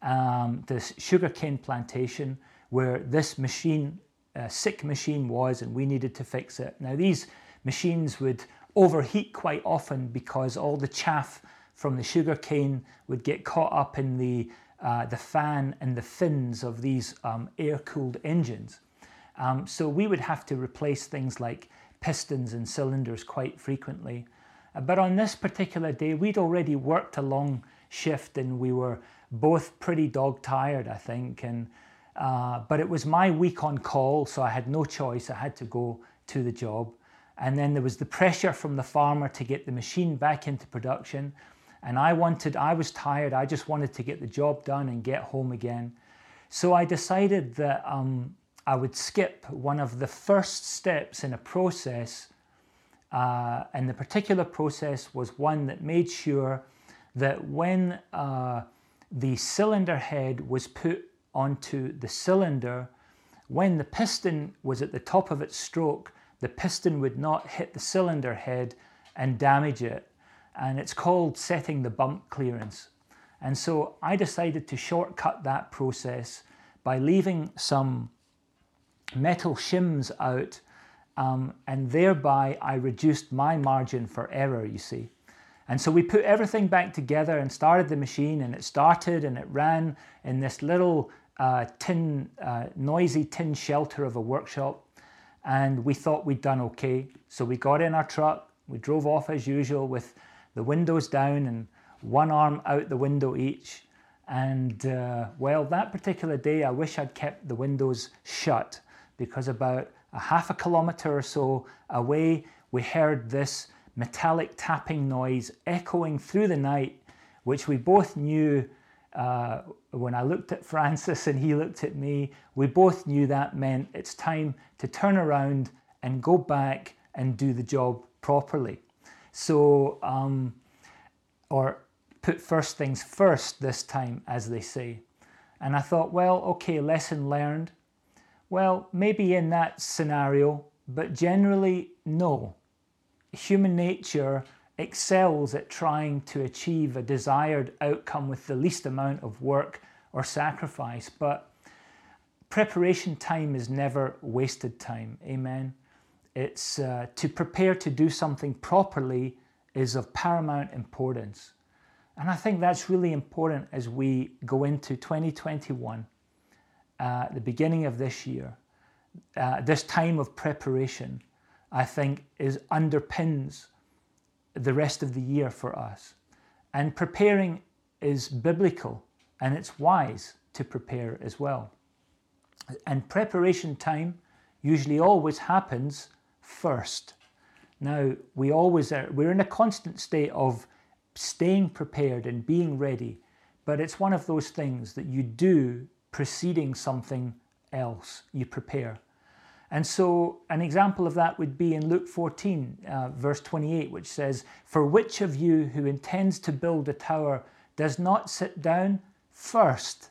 um, 0.02 0.62
this 0.66 0.92
sugarcane 0.98 1.58
plantation, 1.58 2.38
where 2.70 2.98
this 2.98 3.38
machine, 3.38 3.98
uh, 4.34 4.48
sick 4.48 4.84
machine, 4.84 5.28
was, 5.28 5.62
and 5.62 5.74
we 5.74 5.86
needed 5.86 6.14
to 6.14 6.24
fix 6.24 6.60
it. 6.60 6.74
Now, 6.80 6.96
these 6.96 7.26
machines 7.64 8.20
would 8.20 8.44
overheat 8.74 9.32
quite 9.32 9.62
often 9.64 10.08
because 10.08 10.56
all 10.56 10.76
the 10.76 10.88
chaff 10.88 11.42
from 11.74 11.96
the 11.96 12.02
sugarcane 12.02 12.84
would 13.08 13.24
get 13.24 13.44
caught 13.44 13.72
up 13.72 13.98
in 13.98 14.16
the 14.18 14.50
uh, 14.82 15.06
the 15.06 15.16
fan 15.16 15.74
and 15.80 15.96
the 15.96 16.02
fins 16.02 16.62
of 16.62 16.82
these 16.82 17.14
um, 17.24 17.48
air-cooled 17.58 18.18
engines. 18.24 18.80
Um, 19.38 19.66
so 19.66 19.88
we 19.88 20.06
would 20.06 20.20
have 20.20 20.44
to 20.46 20.56
replace 20.56 21.06
things 21.06 21.40
like 21.40 21.70
pistons 22.00 22.52
and 22.52 22.68
cylinders 22.68 23.24
quite 23.24 23.60
frequently. 23.60 24.26
Uh, 24.74 24.80
but 24.80 24.98
on 24.98 25.16
this 25.16 25.34
particular 25.34 25.92
day, 25.92 26.14
we'd 26.14 26.38
already 26.38 26.76
worked 26.76 27.16
a 27.16 27.22
long 27.22 27.64
shift 27.88 28.38
and 28.38 28.58
we 28.58 28.72
were 28.72 29.00
both 29.32 29.78
pretty 29.80 30.08
dog 30.08 30.42
tired, 30.42 30.88
I 30.88 30.94
think. 30.96 31.44
And 31.44 31.68
uh, 32.16 32.60
but 32.68 32.80
it 32.80 32.88
was 32.88 33.04
my 33.04 33.30
week 33.30 33.62
on 33.62 33.76
call, 33.78 34.24
so 34.24 34.42
I 34.42 34.48
had 34.48 34.68
no 34.68 34.84
choice. 34.84 35.28
I 35.28 35.34
had 35.34 35.54
to 35.56 35.64
go 35.64 36.00
to 36.28 36.42
the 36.42 36.52
job. 36.52 36.92
And 37.38 37.58
then 37.58 37.74
there 37.74 37.82
was 37.82 37.96
the 37.98 38.06
pressure 38.06 38.52
from 38.52 38.76
the 38.76 38.82
farmer 38.82 39.28
to 39.28 39.44
get 39.44 39.66
the 39.66 39.72
machine 39.72 40.16
back 40.16 40.48
into 40.48 40.66
production. 40.66 41.32
And 41.82 41.98
I 41.98 42.14
wanted, 42.14 42.56
I 42.56 42.72
was 42.72 42.90
tired, 42.90 43.32
I 43.32 43.44
just 43.44 43.68
wanted 43.68 43.92
to 43.92 44.02
get 44.02 44.20
the 44.20 44.26
job 44.26 44.64
done 44.64 44.88
and 44.88 45.04
get 45.04 45.22
home 45.22 45.52
again. 45.52 45.92
So 46.48 46.72
I 46.72 46.84
decided 46.84 47.54
that 47.56 47.82
um, 47.84 48.34
I 48.66 48.74
would 48.74 48.96
skip 48.96 49.48
one 49.50 49.78
of 49.78 49.98
the 49.98 50.06
first 50.06 50.66
steps 50.66 51.24
in 51.24 51.32
a 51.32 51.38
process. 51.38 52.28
Uh, 53.12 53.64
and 53.74 53.88
the 53.88 53.94
particular 53.94 54.44
process 54.44 55.14
was 55.14 55.38
one 55.38 55.66
that 55.66 55.82
made 55.82 56.10
sure 56.10 56.62
that 57.14 57.48
when 57.48 57.98
uh, 58.12 58.62
the 59.12 59.36
cylinder 59.36 59.96
head 59.96 60.48
was 60.48 60.66
put 60.66 61.04
onto 61.34 61.96
the 61.98 62.08
cylinder, 62.08 62.88
when 63.48 63.78
the 63.78 63.84
piston 63.84 64.54
was 64.62 64.82
at 64.82 64.92
the 64.92 64.98
top 64.98 65.30
of 65.30 65.40
its 65.40 65.56
stroke, 65.56 66.12
the 66.40 66.48
piston 66.48 67.00
would 67.00 67.18
not 67.18 67.48
hit 67.48 67.72
the 67.72 67.80
cylinder 67.80 68.34
head 68.34 68.74
and 69.14 69.38
damage 69.38 69.82
it 69.82 70.08
and 70.58 70.78
it's 70.78 70.94
called 70.94 71.36
setting 71.36 71.82
the 71.82 71.90
bump 71.90 72.28
clearance. 72.30 72.88
And 73.40 73.56
so 73.56 73.96
I 74.02 74.16
decided 74.16 74.66
to 74.68 74.76
shortcut 74.76 75.44
that 75.44 75.70
process 75.70 76.42
by 76.82 76.98
leaving 76.98 77.50
some 77.56 78.10
metal 79.16 79.54
shims 79.54 80.10
out, 80.20 80.60
um, 81.16 81.54
and 81.66 81.90
thereby 81.90 82.58
I 82.60 82.74
reduced 82.74 83.32
my 83.32 83.56
margin 83.56 84.06
for 84.06 84.30
error, 84.30 84.64
you 84.64 84.78
see. 84.78 85.08
And 85.68 85.80
so 85.80 85.90
we 85.90 86.02
put 86.02 86.22
everything 86.22 86.68
back 86.68 86.92
together 86.92 87.38
and 87.38 87.50
started 87.50 87.88
the 87.88 87.96
machine, 87.96 88.42
and 88.42 88.54
it 88.54 88.62
started 88.62 89.24
and 89.24 89.36
it 89.36 89.46
ran 89.50 89.96
in 90.24 90.38
this 90.40 90.62
little 90.62 91.10
uh, 91.38 91.66
tin, 91.78 92.30
uh, 92.42 92.66
noisy 92.76 93.24
tin 93.24 93.54
shelter 93.54 94.04
of 94.04 94.16
a 94.16 94.20
workshop. 94.20 94.86
And 95.44 95.84
we 95.84 95.94
thought 95.94 96.26
we'd 96.26 96.40
done 96.40 96.60
okay. 96.60 97.08
So 97.28 97.44
we 97.44 97.56
got 97.56 97.80
in 97.80 97.94
our 97.94 98.06
truck, 98.06 98.50
we 98.68 98.78
drove 98.78 99.06
off 99.06 99.30
as 99.30 99.46
usual 99.46 99.88
with 99.88 100.14
the 100.54 100.62
windows 100.62 101.08
down 101.08 101.46
and 101.46 101.66
one 102.00 102.30
arm 102.30 102.62
out 102.66 102.88
the 102.88 102.96
window 102.96 103.36
each. 103.36 103.86
And 104.28 104.84
uh, 104.86 105.26
well, 105.38 105.64
that 105.66 105.92
particular 105.92 106.36
day, 106.36 106.64
I 106.64 106.70
wish 106.70 106.98
I'd 106.98 107.14
kept 107.14 107.48
the 107.48 107.54
windows 107.54 108.10
shut 108.24 108.80
because 109.16 109.48
about 109.48 109.90
a 110.12 110.18
half 110.18 110.50
a 110.50 110.54
kilometre 110.54 111.16
or 111.16 111.22
so 111.22 111.66
away, 111.90 112.44
we 112.72 112.82
heard 112.82 113.30
this 113.30 113.68
metallic 113.96 114.52
tapping 114.56 115.08
noise 115.08 115.50
echoing 115.66 116.18
through 116.18 116.48
the 116.48 116.56
night, 116.56 117.00
which 117.44 117.68
we 117.68 117.76
both 117.76 118.16
knew. 118.16 118.68
Uh, 119.14 119.62
when 119.92 120.14
I 120.14 120.22
looked 120.22 120.52
at 120.52 120.62
Francis 120.62 121.26
and 121.26 121.38
he 121.40 121.54
looked 121.54 121.82
at 121.84 121.96
me, 121.96 122.32
we 122.54 122.66
both 122.66 123.06
knew 123.06 123.26
that 123.28 123.56
meant 123.56 123.88
it's 123.94 124.14
time 124.14 124.54
to 124.78 124.86
turn 124.86 125.16
around 125.16 125.70
and 126.02 126.22
go 126.22 126.36
back 126.36 126.94
and 127.14 127.36
do 127.36 127.54
the 127.54 127.62
job 127.62 128.04
properly. 128.20 128.78
So, 129.32 129.98
um, 130.02 130.54
or 131.48 131.82
put 132.22 132.40
first 132.40 132.76
things 132.76 133.02
first 133.02 133.60
this 133.60 133.82
time, 133.82 134.22
as 134.26 134.50
they 134.50 134.60
say. 134.60 135.00
And 135.60 135.74
I 135.74 135.80
thought, 135.80 136.12
well, 136.12 136.38
okay, 136.42 136.80
lesson 136.80 137.30
learned. 137.30 137.70
Well, 138.48 138.88
maybe 138.92 139.34
in 139.34 139.50
that 139.50 139.80
scenario, 139.80 140.64
but 140.88 141.14
generally, 141.14 141.90
no. 142.04 142.54
Human 143.32 143.74
nature 143.74 144.44
excels 144.78 145.54
at 145.54 145.68
trying 145.68 146.20
to 146.22 146.42
achieve 146.42 146.96
a 146.96 147.02
desired 147.02 147.72
outcome 147.80 148.28
with 148.28 148.46
the 148.46 148.54
least 148.54 148.86
amount 148.86 149.22
of 149.22 149.40
work 149.40 149.82
or 150.12 150.22
sacrifice, 150.22 151.08
but 151.08 151.50
preparation 152.50 153.16
time 153.16 153.54
is 153.54 153.68
never 153.68 154.16
wasted 154.22 154.78
time. 154.78 155.18
Amen. 155.24 155.74
It's 156.34 156.78
uh, 156.78 157.06
to 157.16 157.28
prepare 157.28 157.74
to 157.74 157.90
do 157.90 158.08
something 158.08 158.54
properly 158.54 159.38
is 159.74 159.96
of 159.96 160.12
paramount 160.12 160.72
importance. 160.72 161.52
And 162.18 162.30
I 162.30 162.34
think 162.34 162.60
that's 162.60 162.88
really 162.88 163.12
important 163.12 163.68
as 163.72 163.88
we 163.88 164.30
go 164.44 164.64
into 164.64 164.96
2021, 164.96 166.06
uh, 166.98 167.26
the 167.32 167.40
beginning 167.40 167.86
of 167.86 167.98
this 167.98 168.26
year. 168.26 168.56
Uh, 169.36 169.60
this 169.60 169.82
time 169.84 170.18
of 170.18 170.34
preparation, 170.36 171.22
I 171.72 171.84
think, 171.84 172.24
is 172.38 172.58
underpins 172.70 173.66
the 174.54 174.72
rest 174.72 175.02
of 175.02 175.14
the 175.14 175.20
year 175.20 175.50
for 175.50 175.78
us. 175.78 176.14
And 176.74 176.94
preparing 176.94 177.62
is 178.00 178.28
biblical 178.28 179.04
and 179.40 179.56
it's 179.56 179.78
wise 179.78 180.34
to 180.54 180.64
prepare 180.64 181.18
as 181.22 181.38
well. 181.38 181.70
And 182.86 183.08
preparation 183.08 183.76
time 183.76 184.18
usually 184.62 184.98
always 184.98 185.38
happens 185.38 186.08
first. 186.40 187.14
Now, 187.80 188.12
we 188.34 188.50
always 188.52 188.90
are, 188.92 189.08
we're 189.12 189.30
in 189.30 189.40
a 189.40 189.44
constant 189.44 190.00
state 190.00 190.30
of 190.30 190.66
staying 191.14 191.70
prepared 191.70 192.26
and 192.26 192.44
being 192.44 192.78
ready, 192.78 193.20
but 193.64 193.80
it's 193.80 194.00
one 194.00 194.12
of 194.12 194.26
those 194.26 194.50
things 194.50 194.94
that 194.94 195.06
you 195.06 195.22
do 195.22 195.86
preceding 196.10 196.74
something 196.74 197.34
else, 197.72 198.22
you 198.32 198.46
prepare. 198.46 198.98
And 199.70 199.84
so, 199.86 200.38
an 200.48 200.62
example 200.62 201.06
of 201.06 201.14
that 201.14 201.38
would 201.38 201.58
be 201.58 201.74
in 201.74 201.88
Luke 201.88 202.06
14, 202.06 202.78
uh, 202.88 203.08
verse 203.16 203.40
28, 203.40 203.90
which 203.90 204.06
says, 204.06 204.44
For 204.64 204.86
which 204.86 205.20
of 205.20 205.34
you 205.34 205.64
who 205.64 205.86
intends 205.86 206.38
to 206.40 206.52
build 206.52 206.88
a 206.88 206.92
tower 206.92 207.44
does 207.74 207.98
not 207.98 208.30
sit 208.30 208.62
down 208.62 209.00
first 209.32 210.10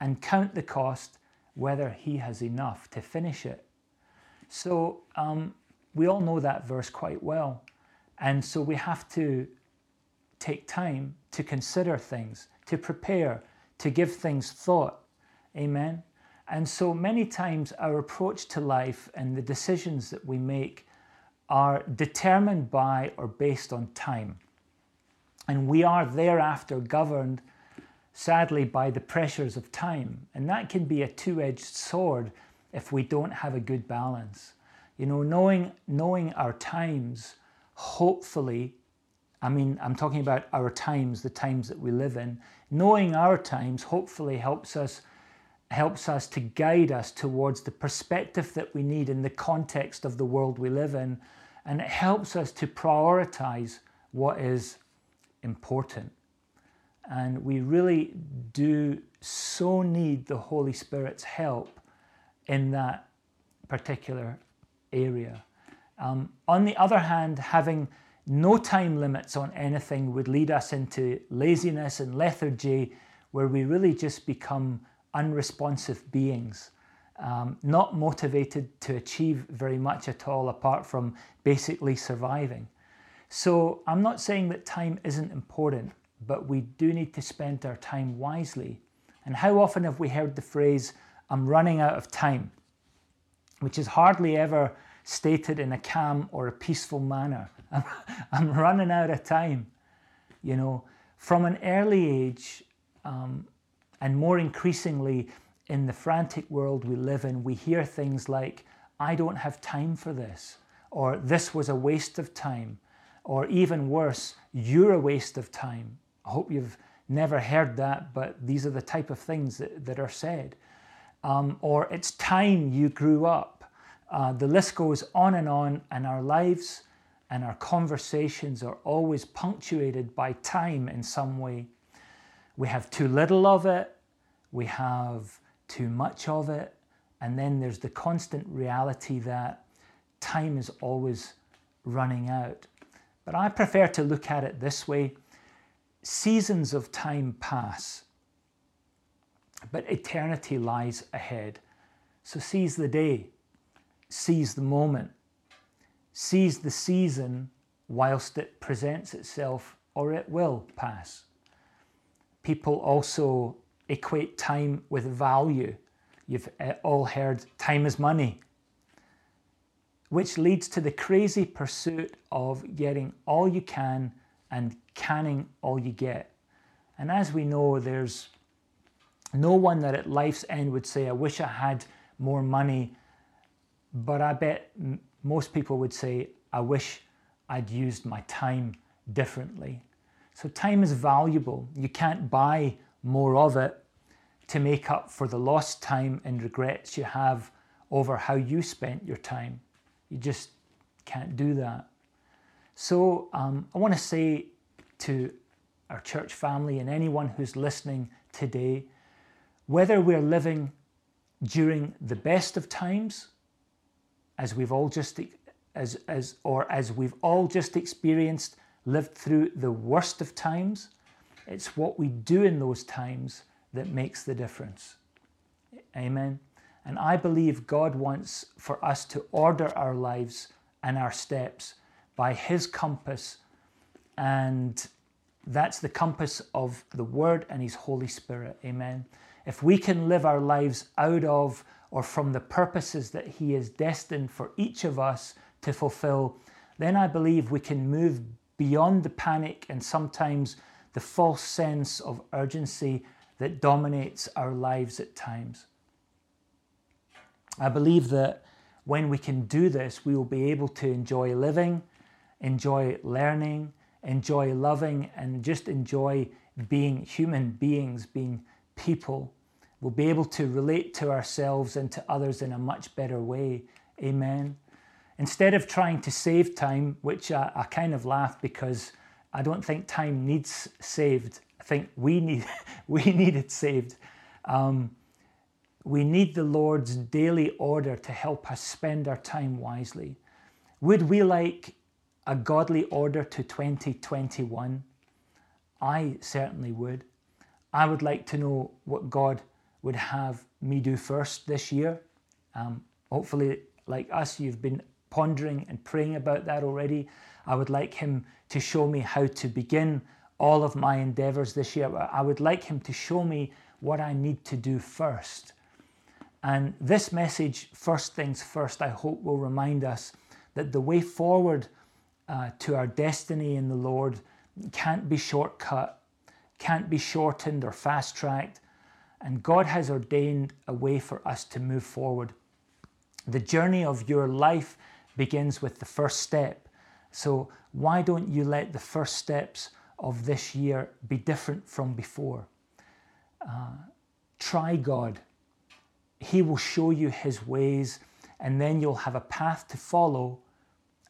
and 0.00 0.22
count 0.22 0.54
the 0.54 0.62
cost, 0.62 1.18
whether 1.54 1.90
he 1.90 2.16
has 2.16 2.42
enough 2.42 2.88
to 2.90 3.02
finish 3.02 3.44
it? 3.44 3.64
So, 4.48 5.02
um, 5.16 5.54
we 5.94 6.06
all 6.06 6.20
know 6.20 6.40
that 6.40 6.66
verse 6.66 6.90
quite 6.90 7.22
well. 7.22 7.62
And 8.18 8.44
so 8.44 8.60
we 8.60 8.74
have 8.74 9.08
to 9.10 9.46
take 10.38 10.66
time 10.66 11.14
to 11.32 11.42
consider 11.42 11.96
things, 11.96 12.48
to 12.66 12.78
prepare, 12.78 13.42
to 13.78 13.90
give 13.90 14.12
things 14.14 14.52
thought. 14.52 15.00
Amen. 15.56 16.02
And 16.48 16.68
so 16.68 16.92
many 16.92 17.24
times 17.24 17.72
our 17.72 17.98
approach 17.98 18.46
to 18.48 18.60
life 18.60 19.08
and 19.14 19.36
the 19.36 19.42
decisions 19.42 20.10
that 20.10 20.24
we 20.26 20.38
make 20.38 20.86
are 21.48 21.82
determined 21.94 22.70
by 22.70 23.12
or 23.16 23.26
based 23.26 23.72
on 23.72 23.88
time. 23.94 24.38
And 25.48 25.66
we 25.68 25.82
are 25.82 26.06
thereafter 26.06 26.80
governed, 26.80 27.40
sadly, 28.12 28.64
by 28.64 28.90
the 28.90 29.00
pressures 29.00 29.56
of 29.56 29.70
time. 29.72 30.26
And 30.34 30.48
that 30.48 30.68
can 30.68 30.84
be 30.84 31.02
a 31.02 31.08
two 31.08 31.40
edged 31.40 31.60
sword 31.60 32.32
if 32.72 32.92
we 32.92 33.02
don't 33.02 33.32
have 33.32 33.54
a 33.54 33.60
good 33.60 33.86
balance. 33.86 34.54
You 34.96 35.06
know, 35.06 35.22
knowing, 35.22 35.72
knowing 35.86 36.32
our 36.34 36.52
times, 36.54 37.36
hopefully, 37.74 38.74
I 39.42 39.48
mean, 39.48 39.78
I'm 39.82 39.94
talking 39.94 40.20
about 40.20 40.46
our 40.52 40.70
times, 40.70 41.22
the 41.22 41.30
times 41.30 41.68
that 41.68 41.78
we 41.78 41.90
live 41.90 42.16
in. 42.16 42.40
Knowing 42.70 43.14
our 43.14 43.36
times 43.36 43.82
hopefully 43.82 44.38
helps 44.38 44.76
us 44.76 45.02
helps 45.74 46.08
us 46.08 46.26
to 46.28 46.40
guide 46.40 46.92
us 46.92 47.10
towards 47.10 47.60
the 47.60 47.70
perspective 47.70 48.54
that 48.54 48.74
we 48.74 48.82
need 48.82 49.08
in 49.08 49.22
the 49.22 49.30
context 49.30 50.04
of 50.04 50.16
the 50.16 50.24
world 50.24 50.58
we 50.58 50.70
live 50.70 50.94
in, 50.94 51.18
and 51.66 51.80
it 51.80 51.88
helps 51.88 52.36
us 52.36 52.52
to 52.52 52.66
prioritize 52.66 53.80
what 54.12 54.40
is 54.40 54.78
important. 55.42 56.10
And 57.10 57.44
we 57.44 57.60
really 57.60 58.14
do 58.52 59.02
so 59.20 59.82
need 59.82 60.26
the 60.26 60.38
Holy 60.38 60.72
Spirit's 60.72 61.24
help 61.24 61.80
in 62.46 62.70
that 62.70 63.08
particular 63.68 64.38
area. 64.92 65.44
Um, 65.98 66.30
on 66.46 66.64
the 66.64 66.76
other 66.76 66.98
hand, 66.98 67.38
having 67.38 67.88
no 68.26 68.56
time 68.56 69.00
limits 69.00 69.36
on 69.36 69.52
anything 69.52 70.14
would 70.14 70.28
lead 70.28 70.50
us 70.50 70.72
into 70.72 71.20
laziness 71.30 72.00
and 72.00 72.14
lethargy, 72.14 72.94
where 73.32 73.48
we 73.48 73.64
really 73.64 73.94
just 73.94 74.26
become 74.26 74.80
unresponsive 75.14 76.10
beings, 76.12 76.70
um, 77.18 77.56
not 77.62 77.96
motivated 77.96 78.80
to 78.82 78.96
achieve 78.96 79.46
very 79.48 79.78
much 79.78 80.08
at 80.08 80.26
all 80.28 80.48
apart 80.48 80.84
from 80.84 81.14
basically 81.44 81.96
surviving. 81.96 82.68
So 83.28 83.82
I'm 83.86 84.02
not 84.02 84.20
saying 84.20 84.48
that 84.50 84.66
time 84.66 84.98
isn't 85.04 85.32
important, 85.32 85.92
but 86.26 86.48
we 86.48 86.62
do 86.62 86.92
need 86.92 87.14
to 87.14 87.22
spend 87.22 87.64
our 87.64 87.76
time 87.76 88.18
wisely. 88.18 88.80
And 89.24 89.34
how 89.34 89.58
often 89.58 89.84
have 89.84 89.98
we 89.98 90.08
heard 90.08 90.36
the 90.36 90.42
phrase, 90.42 90.92
I'm 91.30 91.46
running 91.46 91.80
out 91.80 91.94
of 91.94 92.10
time, 92.10 92.50
which 93.60 93.78
is 93.78 93.86
hardly 93.86 94.36
ever 94.36 94.76
stated 95.04 95.58
in 95.60 95.72
a 95.72 95.78
calm 95.78 96.28
or 96.32 96.48
a 96.48 96.52
peaceful 96.52 97.00
manner. 97.00 97.50
I'm, 98.32 98.52
running 98.52 98.90
out 98.90 99.10
of 99.10 99.24
time. 99.24 99.66
You 100.42 100.56
know, 100.56 100.84
from 101.16 101.44
an 101.44 101.58
early 101.62 102.08
age, 102.08 102.62
um, 103.04 103.46
and 104.00 104.16
more 104.16 104.38
increasingly 104.38 105.28
in 105.68 105.86
the 105.86 105.92
frantic 105.92 106.48
world 106.50 106.84
we 106.84 106.96
live 106.96 107.24
in, 107.24 107.42
we 107.42 107.54
hear 107.54 107.84
things 107.84 108.28
like, 108.28 108.64
I 109.00 109.14
don't 109.14 109.36
have 109.36 109.60
time 109.60 109.96
for 109.96 110.12
this, 110.12 110.58
or 110.90 111.16
this 111.16 111.54
was 111.54 111.68
a 111.68 111.74
waste 111.74 112.18
of 112.18 112.34
time, 112.34 112.78
or 113.24 113.46
even 113.46 113.88
worse, 113.88 114.34
you're 114.52 114.92
a 114.92 115.00
waste 115.00 115.38
of 115.38 115.50
time. 115.50 115.98
I 116.24 116.30
hope 116.30 116.50
you've 116.50 116.76
never 117.08 117.40
heard 117.40 117.76
that, 117.76 118.14
but 118.14 118.36
these 118.46 118.66
are 118.66 118.70
the 118.70 118.82
type 118.82 119.10
of 119.10 119.18
things 119.18 119.58
that, 119.58 119.84
that 119.84 119.98
are 119.98 120.08
said. 120.08 120.56
Um, 121.22 121.56
or 121.60 121.88
it's 121.90 122.12
time 122.12 122.72
you 122.72 122.90
grew 122.90 123.24
up. 123.26 123.70
Uh, 124.10 124.32
the 124.32 124.46
list 124.46 124.74
goes 124.74 125.04
on 125.14 125.34
and 125.34 125.48
on, 125.48 125.80
and 125.90 126.06
our 126.06 126.22
lives 126.22 126.82
and 127.30 127.42
our 127.42 127.54
conversations 127.54 128.62
are 128.62 128.76
always 128.84 129.24
punctuated 129.24 130.14
by 130.14 130.32
time 130.34 130.88
in 130.88 131.02
some 131.02 131.38
way. 131.38 131.66
We 132.56 132.68
have 132.68 132.90
too 132.90 133.08
little 133.08 133.46
of 133.46 133.66
it, 133.66 133.96
we 134.52 134.66
have 134.66 135.40
too 135.66 135.88
much 135.88 136.28
of 136.28 136.48
it, 136.48 136.74
and 137.20 137.38
then 137.38 137.58
there's 137.58 137.78
the 137.78 137.88
constant 137.88 138.46
reality 138.48 139.18
that 139.20 139.64
time 140.20 140.58
is 140.58 140.70
always 140.80 141.34
running 141.84 142.30
out. 142.30 142.66
But 143.24 143.34
I 143.34 143.48
prefer 143.48 143.86
to 143.88 144.02
look 144.02 144.30
at 144.30 144.44
it 144.44 144.60
this 144.60 144.86
way 144.86 145.14
seasons 146.02 146.74
of 146.74 146.92
time 146.92 147.34
pass, 147.40 148.04
but 149.72 149.90
eternity 149.90 150.58
lies 150.58 151.04
ahead. 151.12 151.58
So 152.22 152.38
seize 152.38 152.76
the 152.76 152.88
day, 152.88 153.28
seize 154.10 154.54
the 154.54 154.62
moment, 154.62 155.10
seize 156.12 156.58
the 156.58 156.70
season 156.70 157.50
whilst 157.88 158.38
it 158.38 158.60
presents 158.60 159.14
itself, 159.14 159.76
or 159.94 160.12
it 160.12 160.28
will 160.28 160.66
pass. 160.76 161.24
People 162.44 162.76
also 162.76 163.56
equate 163.88 164.38
time 164.38 164.84
with 164.90 165.04
value. 165.04 165.74
You've 166.28 166.48
eh, 166.60 166.74
all 166.84 167.04
heard 167.04 167.44
time 167.58 167.84
is 167.84 167.98
money, 167.98 168.40
which 170.10 170.38
leads 170.38 170.68
to 170.68 170.80
the 170.80 170.92
crazy 170.92 171.44
pursuit 171.44 172.14
of 172.30 172.76
getting 172.76 173.12
all 173.26 173.48
you 173.48 173.60
can 173.60 174.12
and 174.50 174.76
canning 174.94 175.48
all 175.62 175.78
you 175.78 175.90
get. 175.90 176.30
And 176.98 177.10
as 177.10 177.32
we 177.32 177.44
know, 177.44 177.80
there's 177.80 178.28
no 179.32 179.54
one 179.54 179.80
that 179.80 179.94
at 179.94 180.08
life's 180.08 180.44
end 180.48 180.70
would 180.72 180.86
say, 180.86 181.08
I 181.08 181.12
wish 181.12 181.40
I 181.40 181.48
had 181.48 181.84
more 182.18 182.42
money. 182.42 182.94
But 183.92 184.20
I 184.20 184.32
bet 184.32 184.70
most 185.22 185.52
people 185.52 185.78
would 185.78 185.92
say, 185.92 186.30
I 186.52 186.60
wish 186.60 187.00
I'd 187.48 187.68
used 187.68 188.06
my 188.06 188.22
time 188.28 188.74
differently. 189.12 189.82
So, 190.34 190.48
time 190.48 190.82
is 190.82 190.92
valuable. 190.92 191.68
You 191.76 191.88
can't 191.88 192.28
buy 192.28 192.76
more 193.02 193.36
of 193.36 193.56
it 193.56 193.82
to 194.48 194.58
make 194.58 194.90
up 194.90 195.10
for 195.10 195.26
the 195.28 195.38
lost 195.38 195.82
time 195.82 196.20
and 196.24 196.42
regrets 196.42 196.98
you 196.98 197.04
have 197.04 197.50
over 197.90 198.16
how 198.16 198.34
you 198.34 198.60
spent 198.60 199.04
your 199.06 199.16
time. 199.16 199.60
You 200.10 200.18
just 200.18 200.50
can't 201.04 201.36
do 201.36 201.54
that. 201.54 201.88
So, 202.74 203.28
um, 203.32 203.68
I 203.74 203.78
want 203.78 203.94
to 203.94 204.00
say 204.00 204.46
to 204.98 205.32
our 205.88 206.00
church 206.00 206.34
family 206.34 206.80
and 206.80 206.90
anyone 206.90 207.28
who's 207.28 207.56
listening 207.56 208.10
today 208.32 208.84
whether 209.66 210.00
we're 210.00 210.20
living 210.20 210.72
during 211.42 211.94
the 212.00 212.16
best 212.16 212.56
of 212.56 212.68
times, 212.68 213.28
as 214.38 214.54
we've 214.54 214.72
all 214.72 214.88
just 214.88 215.20
as 215.74 215.96
as 216.08 216.36
or 216.42 216.70
as 216.70 216.92
we've 216.92 217.14
all 217.22 217.46
just 217.46 217.76
experienced, 217.76 218.56
lived 218.86 219.14
through 219.14 219.50
the 219.56 219.72
worst 219.72 220.20
of 220.20 220.34
times, 220.34 220.88
it's 221.46 221.76
what 221.76 221.98
we 221.98 222.08
do 222.08 222.42
in 222.42 222.58
those 222.58 222.84
times 222.84 223.42
that 223.72 223.88
makes 223.88 224.24
the 224.24 224.34
difference. 224.34 224.96
Amen. 225.96 226.38
And 226.84 226.98
I 226.98 227.16
believe 227.16 227.66
God 227.66 227.94
wants 227.94 228.46
for 228.58 228.82
us 228.84 229.04
to 229.06 229.24
order 229.32 229.76
our 229.76 229.94
lives 229.94 230.48
and 230.82 230.98
our 230.98 231.12
steps 231.12 231.74
by 232.16 232.34
His 232.34 232.66
compass 232.66 233.38
and 234.16 234.86
that's 235.46 235.78
the 235.80 235.88
compass 235.88 236.40
of 236.54 236.84
the 236.90 237.04
Word 237.04 237.46
and 237.50 237.60
His 237.60 237.74
Holy 237.74 238.06
Spirit. 238.06 238.58
Amen. 238.64 239.04
If 239.46 239.62
we 239.62 239.76
can 239.76 240.08
live 240.08 240.24
our 240.24 240.40
lives 240.40 240.88
out 240.96 241.24
of 241.24 241.64
or 241.90 242.02
from 242.02 242.32
the 242.32 242.40
purposes 242.40 243.10
that 243.10 243.26
He 243.26 243.54
is 243.54 243.68
destined 243.68 244.30
for 244.30 244.52
each 244.56 244.84
of 244.84 244.98
us 244.98 245.34
to 245.62 245.72
fulfill, 245.72 246.36
then 246.78 246.96
I 246.96 247.06
believe 247.06 247.50
we 247.50 247.60
can 247.60 247.88
move 247.90 248.20
beyond 248.56 249.02
the 249.02 249.10
panic 249.10 249.66
and 249.68 249.82
sometimes 249.82 250.56
the 250.92 251.00
false 251.00 251.42
sense 251.42 252.00
of 252.00 252.20
urgency 252.32 253.04
that 253.38 253.60
dominates 253.60 254.28
our 254.36 254.52
lives 254.52 255.00
at 255.00 255.16
times. 255.16 255.66
I 257.58 257.68
believe 257.68 258.08
that 258.10 258.44
when 258.84 259.08
we 259.08 259.18
can 259.18 259.42
do 259.42 259.68
this, 259.68 260.04
we 260.04 260.14
will 260.16 260.24
be 260.24 260.50
able 260.50 260.68
to 260.68 260.86
enjoy 260.86 261.34
living, 261.34 261.82
enjoy 262.40 262.98
learning, 263.02 263.72
enjoy 264.02 264.52
loving 264.52 265.10
and 265.16 265.42
just 265.42 265.68
enjoy 265.68 266.28
being 266.68 267.04
human 267.04 267.50
beings, 267.52 268.06
being 268.06 268.44
people. 268.76 269.32
We'll 269.80 269.90
be 269.90 270.08
able 270.08 270.24
to 270.26 270.46
relate 270.46 270.94
to 270.94 271.10
ourselves 271.10 271.76
and 271.76 271.90
to 271.92 272.04
others 272.08 272.42
in 272.42 272.52
a 272.52 272.58
much 272.58 272.94
better 272.94 273.20
way. 273.20 273.64
Amen. 274.02 274.56
Instead 275.18 275.54
of 275.54 275.66
trying 275.66 276.00
to 276.00 276.10
save 276.10 276.54
time, 276.54 276.96
which 277.02 277.30
I, 277.30 277.50
I 277.54 277.62
kind 277.64 277.94
of 277.94 278.04
laugh 278.04 278.40
because 278.40 278.92
I 279.32 279.42
don't 279.42 279.64
think 279.64 279.86
time 279.86 280.26
needs 280.26 280.68
saved. 280.80 281.40
I 281.60 281.64
think 281.64 281.88
we 281.96 282.20
need 282.20 282.44
we 282.88 283.04
need 283.04 283.36
it 283.36 283.50
saved. 283.50 283.96
Um, 284.44 284.90
we 285.84 286.02
need 286.02 286.34
the 286.34 286.44
Lord's 286.44 286.96
daily 286.96 287.50
order 287.58 287.94
to 287.94 288.12
help 288.12 288.50
us 288.50 288.60
spend 288.60 289.06
our 289.06 289.18
time 289.18 289.58
wisely. 289.58 290.16
Would 290.80 291.02
we 291.02 291.22
like 291.22 291.74
a 292.26 292.34
godly 292.34 292.84
order 292.84 293.22
to 293.22 293.42
2021? 293.42 294.82
I 295.82 296.16
certainly 296.20 296.72
would. 296.72 297.04
I 297.72 297.86
would 297.86 298.02
like 298.02 298.24
to 298.26 298.38
know 298.38 298.70
what 298.84 299.10
God 299.10 299.42
would 299.82 299.96
have 299.96 300.44
me 300.62 300.80
do 300.80 300.96
first 300.96 301.46
this 301.46 301.70
year. 301.70 302.00
Um, 302.54 302.82
hopefully, 303.10 303.60
like 303.86 304.08
us, 304.10 304.40
you've 304.40 304.62
been 304.62 304.80
pondering 305.14 305.64
and 305.68 305.82
praying 305.84 306.16
about 306.16 306.44
that 306.44 306.64
already. 306.64 307.06
I 307.46 307.54
would 307.54 307.70
like 307.70 307.94
Him 307.94 308.26
to 308.48 308.58
show 308.58 308.88
me 308.88 308.98
how 308.98 309.28
to 309.28 309.46
begin 309.46 310.02
all 310.38 310.64
of 310.64 310.74
my 310.74 310.96
endeavors 310.96 311.52
this 311.52 311.76
year. 311.76 311.96
I 311.96 312.20
would 312.20 312.40
like 312.40 312.64
Him 312.64 312.80
to 312.80 312.92
show 312.92 313.22
me 313.22 313.52
what 313.78 314.00
I 314.00 314.12
need 314.12 314.44
to 314.46 314.56
do 314.56 314.80
first. 314.80 315.52
And 316.42 316.74
this 316.80 317.12
message, 317.12 317.70
First 317.72 318.16
Things 318.16 318.42
First, 318.42 318.82
I 318.82 318.88
hope 318.88 319.22
will 319.22 319.38
remind 319.38 319.84
us 319.84 320.10
that 320.54 320.72
the 320.72 320.80
way 320.80 321.00
forward 321.00 321.68
uh, 322.28 322.50
to 322.58 322.74
our 322.74 322.88
destiny 322.88 323.54
in 323.54 323.68
the 323.68 323.76
Lord 323.76 324.18
can't 324.72 325.08
be 325.08 325.16
shortcut, 325.16 326.02
can't 326.58 326.90
be 326.90 326.98
shortened 326.98 327.62
or 327.62 327.70
fast 327.70 328.16
tracked. 328.16 328.58
And 329.20 329.44
God 329.44 329.66
has 329.66 329.90
ordained 329.90 330.54
a 330.66 330.74
way 330.74 330.98
for 330.98 331.26
us 331.26 331.44
to 331.44 331.60
move 331.60 331.84
forward. 331.84 332.32
The 333.28 333.38
journey 333.38 333.84
of 333.84 334.08
your 334.08 334.26
life 334.26 334.76
begins 335.16 335.62
with 335.62 335.78
the 335.78 335.84
first 335.84 336.20
step. 336.20 336.68
So, 337.10 337.48
why 337.72 338.02
don't 338.02 338.28
you 338.28 338.44
let 338.44 338.72
the 338.72 338.78
first 338.78 339.16
steps 339.16 339.70
of 339.98 340.24
this 340.26 340.54
year 340.54 340.90
be 341.08 341.16
different 341.16 341.68
from 341.68 341.94
before? 341.94 342.46
Uh, 343.40 343.76
try 344.38 344.76
God. 344.76 345.18
He 346.20 346.42
will 346.42 346.56
show 346.56 346.90
you 346.90 347.08
His 347.10 347.46
ways, 347.46 348.00
and 348.40 348.60
then 348.60 348.80
you'll 348.80 348.94
have 348.94 349.14
a 349.14 349.20
path 349.20 349.68
to 349.68 349.76
follow 349.76 350.38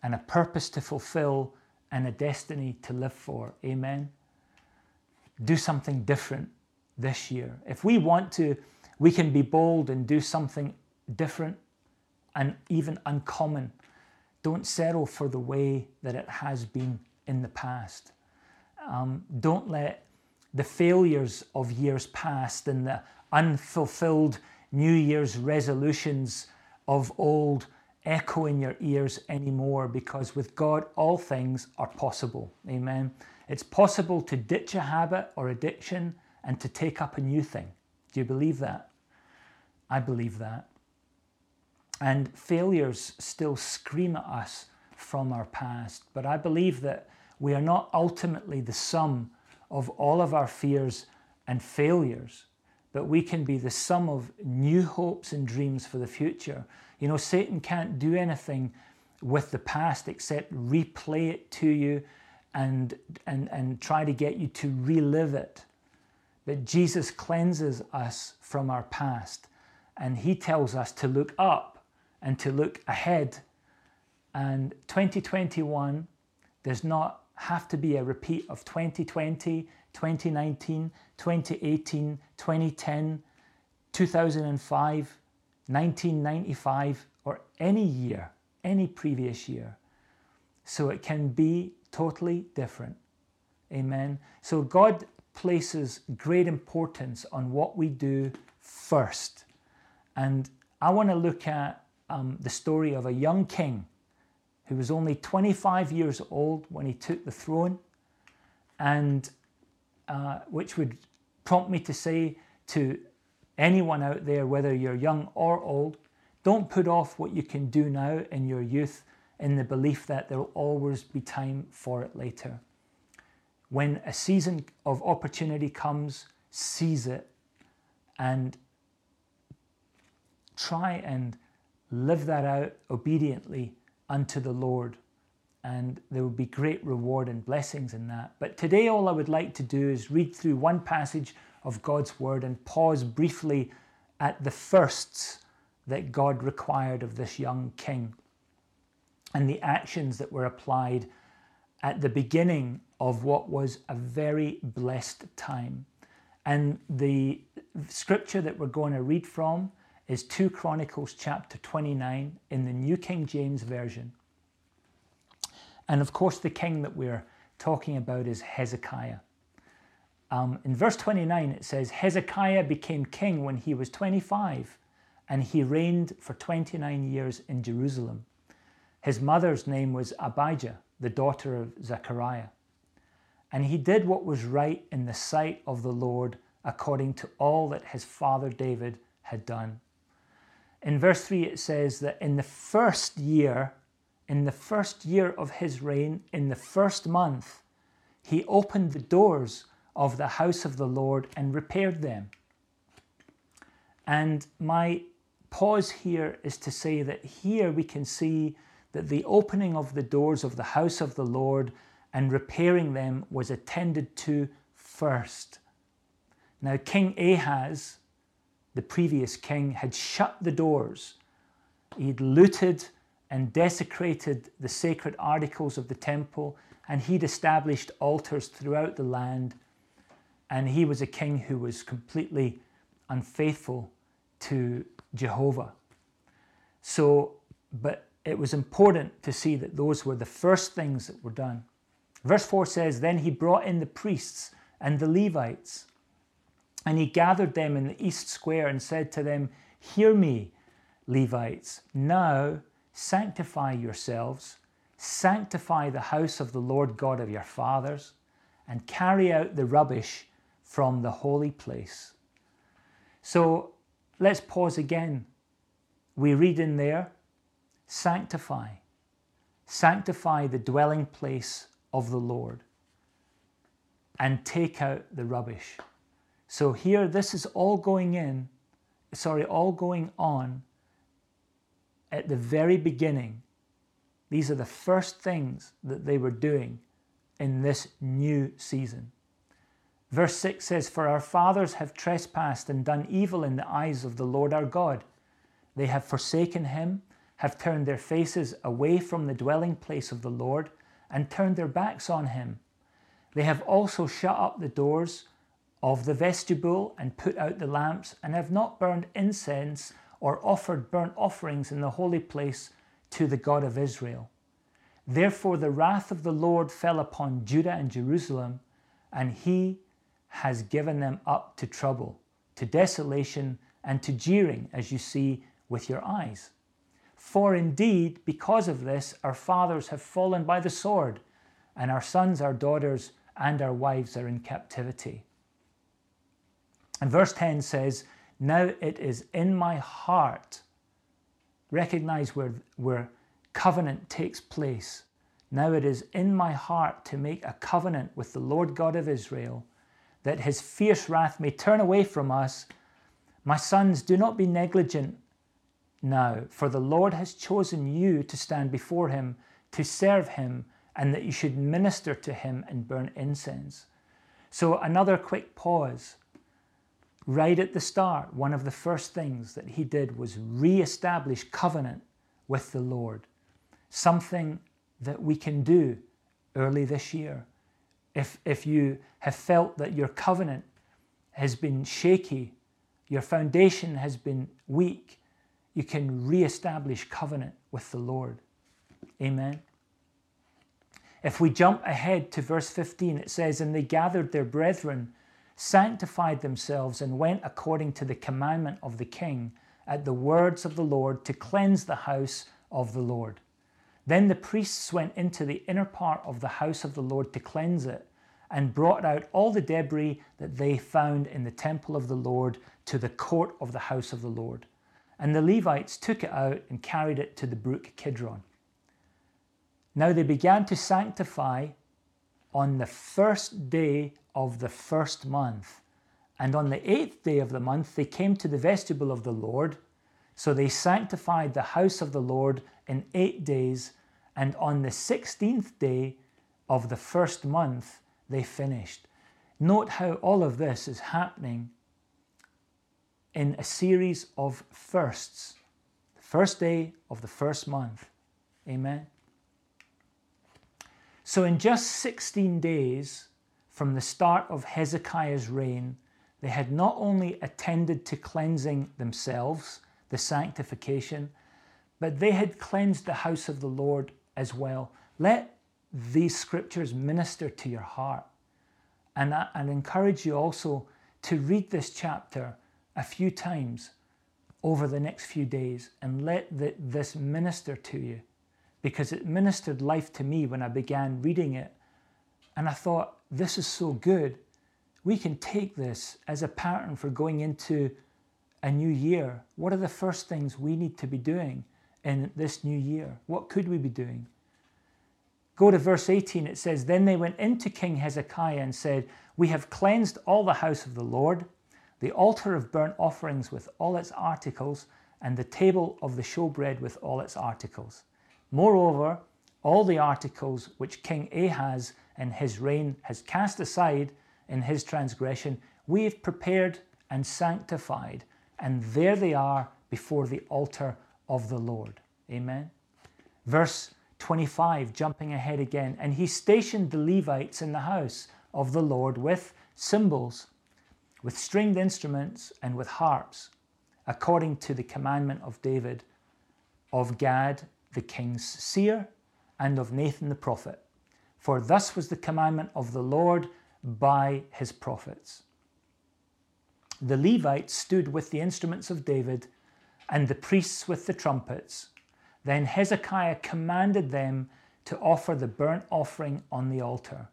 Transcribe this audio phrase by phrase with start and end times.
[0.03, 1.55] and a purpose to fulfill
[1.93, 3.55] and a destiny to live for.
[3.65, 4.11] Amen.
[5.45, 6.49] Do something different
[6.99, 7.57] this year.
[7.67, 8.57] If we want to,
[8.99, 10.75] we can be bold and do something
[11.17, 11.57] different
[12.37, 13.73] and even uncommon.
[14.45, 18.13] Don't settle for the way that it has been in the past.
[18.87, 20.07] Um, don't let
[20.53, 23.01] the failures of years past and the
[23.33, 24.39] unfulfilled
[24.71, 26.49] New Year's resolutions
[26.87, 27.67] of old
[28.05, 32.53] echo in your ears anymore because with God, all things are possible.
[32.69, 33.11] Amen.
[33.49, 37.73] It's possible to ditch a habit or addiction and to take up a new thing.
[38.13, 38.91] Do you believe that?
[39.89, 40.69] I believe that.
[42.05, 47.09] And failures still scream at us from our past, but I believe that
[47.41, 49.31] we are not ultimately the sum
[49.71, 51.07] of all of our fears
[51.47, 52.45] and failures,
[52.93, 56.67] but we can be the sum of new hopes and dreams for the future.
[57.01, 58.75] You know, Satan can't do anything
[59.23, 62.03] with the past except replay it to you
[62.53, 65.65] and, and, and try to get you to relive it.
[66.45, 69.47] But Jesus cleanses us from our past
[69.97, 71.74] and he tells us to look up
[72.25, 73.39] and to look ahead.
[74.35, 76.09] And 2021
[76.65, 83.23] does not have to be a repeat of 2020, 2019, 2018, 2010,
[83.93, 84.97] 2005,
[85.67, 88.31] 1995, or any year,
[88.65, 89.77] any previous year.
[90.65, 92.97] So it can be totally different.
[93.73, 94.19] Amen.
[94.43, 99.45] So God places great importance on what we do first.
[100.17, 100.49] And
[100.81, 103.87] I want to look at um, the story of a young king
[104.67, 107.79] who was only 25 years old when he took the throne,
[108.79, 109.31] and
[110.09, 110.97] uh, which would
[111.45, 112.37] prompt me to say
[112.67, 112.99] to
[113.59, 115.99] anyone out there, whether you're young or old,
[116.43, 119.03] don't put off what you can do now in your youth
[119.41, 122.59] in the belief that there will always be time for it later.
[123.71, 127.29] When a season of opportunity comes, seize it
[128.19, 128.57] and
[130.57, 131.37] try and
[131.95, 133.73] live that out obediently
[134.09, 134.97] unto the Lord.
[135.63, 138.35] And there will be great reward and blessings in that.
[138.39, 142.21] But today, all I would like to do is read through one passage of God's
[142.21, 143.71] Word and pause briefly
[144.21, 145.39] at the firsts
[145.87, 148.15] that God required of this young king
[149.35, 151.07] and the actions that were applied
[151.83, 155.85] at the beginning of what was a very blessed time.
[156.47, 157.41] And the
[157.89, 159.73] scripture that we're going to read from
[160.07, 164.13] is 2 Chronicles chapter 29 in the New King James Version.
[165.89, 167.25] And of course, the king that we're
[167.59, 169.19] talking about is Hezekiah.
[170.31, 174.79] Um, in verse 29, it says, Hezekiah became king when he was 25,
[175.29, 178.25] and he reigned for 29 years in Jerusalem.
[179.01, 182.49] His mother's name was Abijah, the daughter of Zechariah.
[183.53, 187.69] And he did what was right in the sight of the Lord according to all
[187.69, 189.81] that his father David had done.
[190.85, 193.73] In verse 3, it says that in the first year,
[194.29, 197.63] in the first year of his reign, in the first month,
[198.23, 199.65] he opened the doors
[199.97, 202.31] of the house of the Lord and repaired them.
[204.07, 205.03] And my
[205.49, 208.55] pause here is to say that here we can see
[208.93, 211.73] that the opening of the doors of the house of the Lord
[212.13, 215.59] and repairing them was attended to first.
[216.61, 217.99] Now, King Ahaz
[218.75, 221.15] the previous king, had shut the doors.
[221.97, 222.85] He'd looted
[223.31, 226.57] and desecrated the sacred articles of the temple,
[226.89, 229.55] and he'd established altars throughout the land.
[230.51, 232.61] And he was a king who was completely
[233.09, 233.91] unfaithful
[234.41, 234.85] to
[235.15, 235.73] Jehovah.
[236.83, 237.35] So,
[237.73, 241.65] but it was important to see that those were the first things that were done.
[242.25, 245.87] Verse 4 says, Then he brought in the priests and the Levites
[246.85, 250.53] and he gathered them in the east square and said to them, Hear me,
[251.07, 252.61] Levites, now
[252.93, 254.57] sanctify yourselves,
[254.97, 258.13] sanctify the house of the Lord God of your fathers,
[258.69, 260.27] and carry out the rubbish
[260.63, 262.13] from the holy place.
[263.23, 263.75] So
[264.19, 265.27] let's pause again.
[266.17, 267.13] We read in there,
[267.87, 268.69] sanctify,
[269.67, 272.61] sanctify the dwelling place of the Lord,
[274.19, 275.79] and take out the rubbish.
[276.55, 278.49] So here, this is all going in,
[279.13, 280.63] sorry, all going on
[282.13, 283.43] at the very beginning.
[284.31, 286.79] These are the first things that they were doing
[287.41, 289.11] in this new season.
[290.13, 294.17] Verse 6 says, For our fathers have trespassed and done evil in the eyes of
[294.17, 295.03] the Lord our God.
[295.75, 297.03] They have forsaken him,
[297.35, 300.71] have turned their faces away from the dwelling place of the Lord,
[301.11, 302.61] and turned their backs on him.
[303.35, 305.25] They have also shut up the doors
[305.85, 310.91] of the vestibule and put out the lamps, and have not burned incense or offered
[310.91, 312.71] burnt offerings in the holy place
[313.11, 314.31] to the God of Israel.
[315.07, 318.61] Therefore, the wrath of the Lord fell upon Judah and Jerusalem,
[319.13, 319.81] and he
[320.29, 322.19] has given them up to trouble
[322.57, 326.51] to desolation, and to jeering, as you see with your eyes.
[327.17, 331.21] For indeed, because of this, our fathers have fallen by the sword,
[331.77, 335.25] and our sons, our daughters, and our wives are in captivity.
[337.01, 338.05] And verse 10 says,
[338.41, 340.63] Now it is in my heart.
[341.71, 343.11] Recognize where, where
[343.53, 345.05] covenant takes place.
[345.51, 349.09] Now it is in my heart to make a covenant with the Lord God of
[349.09, 349.65] Israel,
[350.23, 352.67] that his fierce wrath may turn away from us.
[353.45, 355.19] My sons, do not be negligent
[356.05, 359.37] now, for the Lord has chosen you to stand before him,
[359.73, 363.87] to serve him, and that you should minister to him and burn incense.
[364.51, 366.17] So, another quick pause.
[367.27, 371.45] Right at the start, one of the first things that he did was re establish
[371.45, 372.03] covenant
[372.49, 373.23] with the Lord,
[373.89, 374.59] something
[375.01, 375.97] that we can do
[376.55, 377.47] early this year.
[378.15, 380.65] If, if you have felt that your covenant
[381.33, 382.53] has been shaky,
[383.09, 385.21] your foundation has been weak,
[385.75, 388.39] you can re-establish covenant with the Lord.
[389.21, 389.61] Amen.
[391.23, 395.13] If we jump ahead to verse 15, it says, And they gathered their brethren,
[395.57, 399.53] sanctified themselves, and went according to the commandment of the king
[399.87, 403.41] at the words of the Lord to cleanse the house of the Lord.
[404.07, 407.41] Then the priests went into the inner part of the house of the Lord to
[407.41, 408.07] cleanse it,
[408.51, 412.59] and brought out all the debris that they found in the temple of the Lord
[412.87, 414.67] to the court of the house of the Lord.
[415.19, 418.43] And the Levites took it out and carried it to the brook Kidron.
[419.95, 421.69] Now they began to sanctify
[422.53, 425.81] on the first day of the first month.
[426.39, 429.33] And on the eighth day of the month, they came to the vestibule of the
[429.33, 429.77] Lord.
[430.35, 433.93] So they sanctified the house of the Lord in eight days.
[434.37, 436.17] And on the sixteenth day
[436.69, 439.07] of the first month, they finished.
[439.61, 441.71] Note how all of this is happening
[443.35, 445.55] in a series of firsts.
[446.17, 448.09] The first day of the first month.
[448.69, 449.07] Amen.
[451.23, 453.29] So, in just 16 days
[453.75, 455.97] from the start of Hezekiah's reign,
[456.41, 461.29] they had not only attended to cleansing themselves, the sanctification,
[461.99, 464.93] but they had cleansed the house of the Lord as well.
[465.19, 465.59] Let
[465.93, 468.25] these scriptures minister to your heart.
[469.17, 470.87] And I encourage you also
[471.23, 472.57] to read this chapter
[472.95, 473.91] a few times
[474.63, 478.21] over the next few days and let the, this minister to you
[478.83, 481.73] because it ministered life to me when I began reading it.
[482.57, 484.39] And I thought, this is so good.
[485.03, 487.91] We can take this as a pattern for going into
[488.63, 489.43] a new year.
[489.57, 491.65] What are the first things we need to be doing
[492.05, 493.19] in this new year?
[493.27, 494.27] What could we be doing?
[495.57, 496.47] Go to verse 18.
[496.47, 500.55] It says, Then they went into King Hezekiah and said, We have cleansed all the
[500.55, 501.45] house of the Lord
[502.05, 504.89] the altar of burnt offerings with all its articles,
[505.23, 508.03] and the table of the showbread with all its articles.
[508.51, 509.19] Moreover,
[509.63, 514.13] all the articles which King Ahaz in his reign has cast aside
[514.49, 516.79] in his transgression, we have prepared
[517.11, 518.25] and sanctified,
[518.59, 520.97] and there they are before the altar
[521.29, 522.01] of the Lord.
[522.31, 522.71] Amen.
[523.47, 528.83] Verse 25, jumping ahead again, and he stationed the Levites in the house of the
[528.83, 530.47] Lord with cymbals
[531.25, 533.49] with stringed instruments and with harps,
[534.07, 536.05] according to the commandment of David,
[536.93, 537.63] of Gad
[537.95, 539.09] the king's seer,
[539.59, 540.84] and of Nathan the prophet.
[541.45, 543.51] For thus was the commandment of the Lord
[543.83, 545.43] by his prophets.
[547.03, 549.49] The Levites stood with the instruments of David,
[550.09, 551.89] and the priests with the trumpets.
[552.47, 554.49] Then Hezekiah commanded them
[554.87, 557.29] to offer the burnt offering on the altar.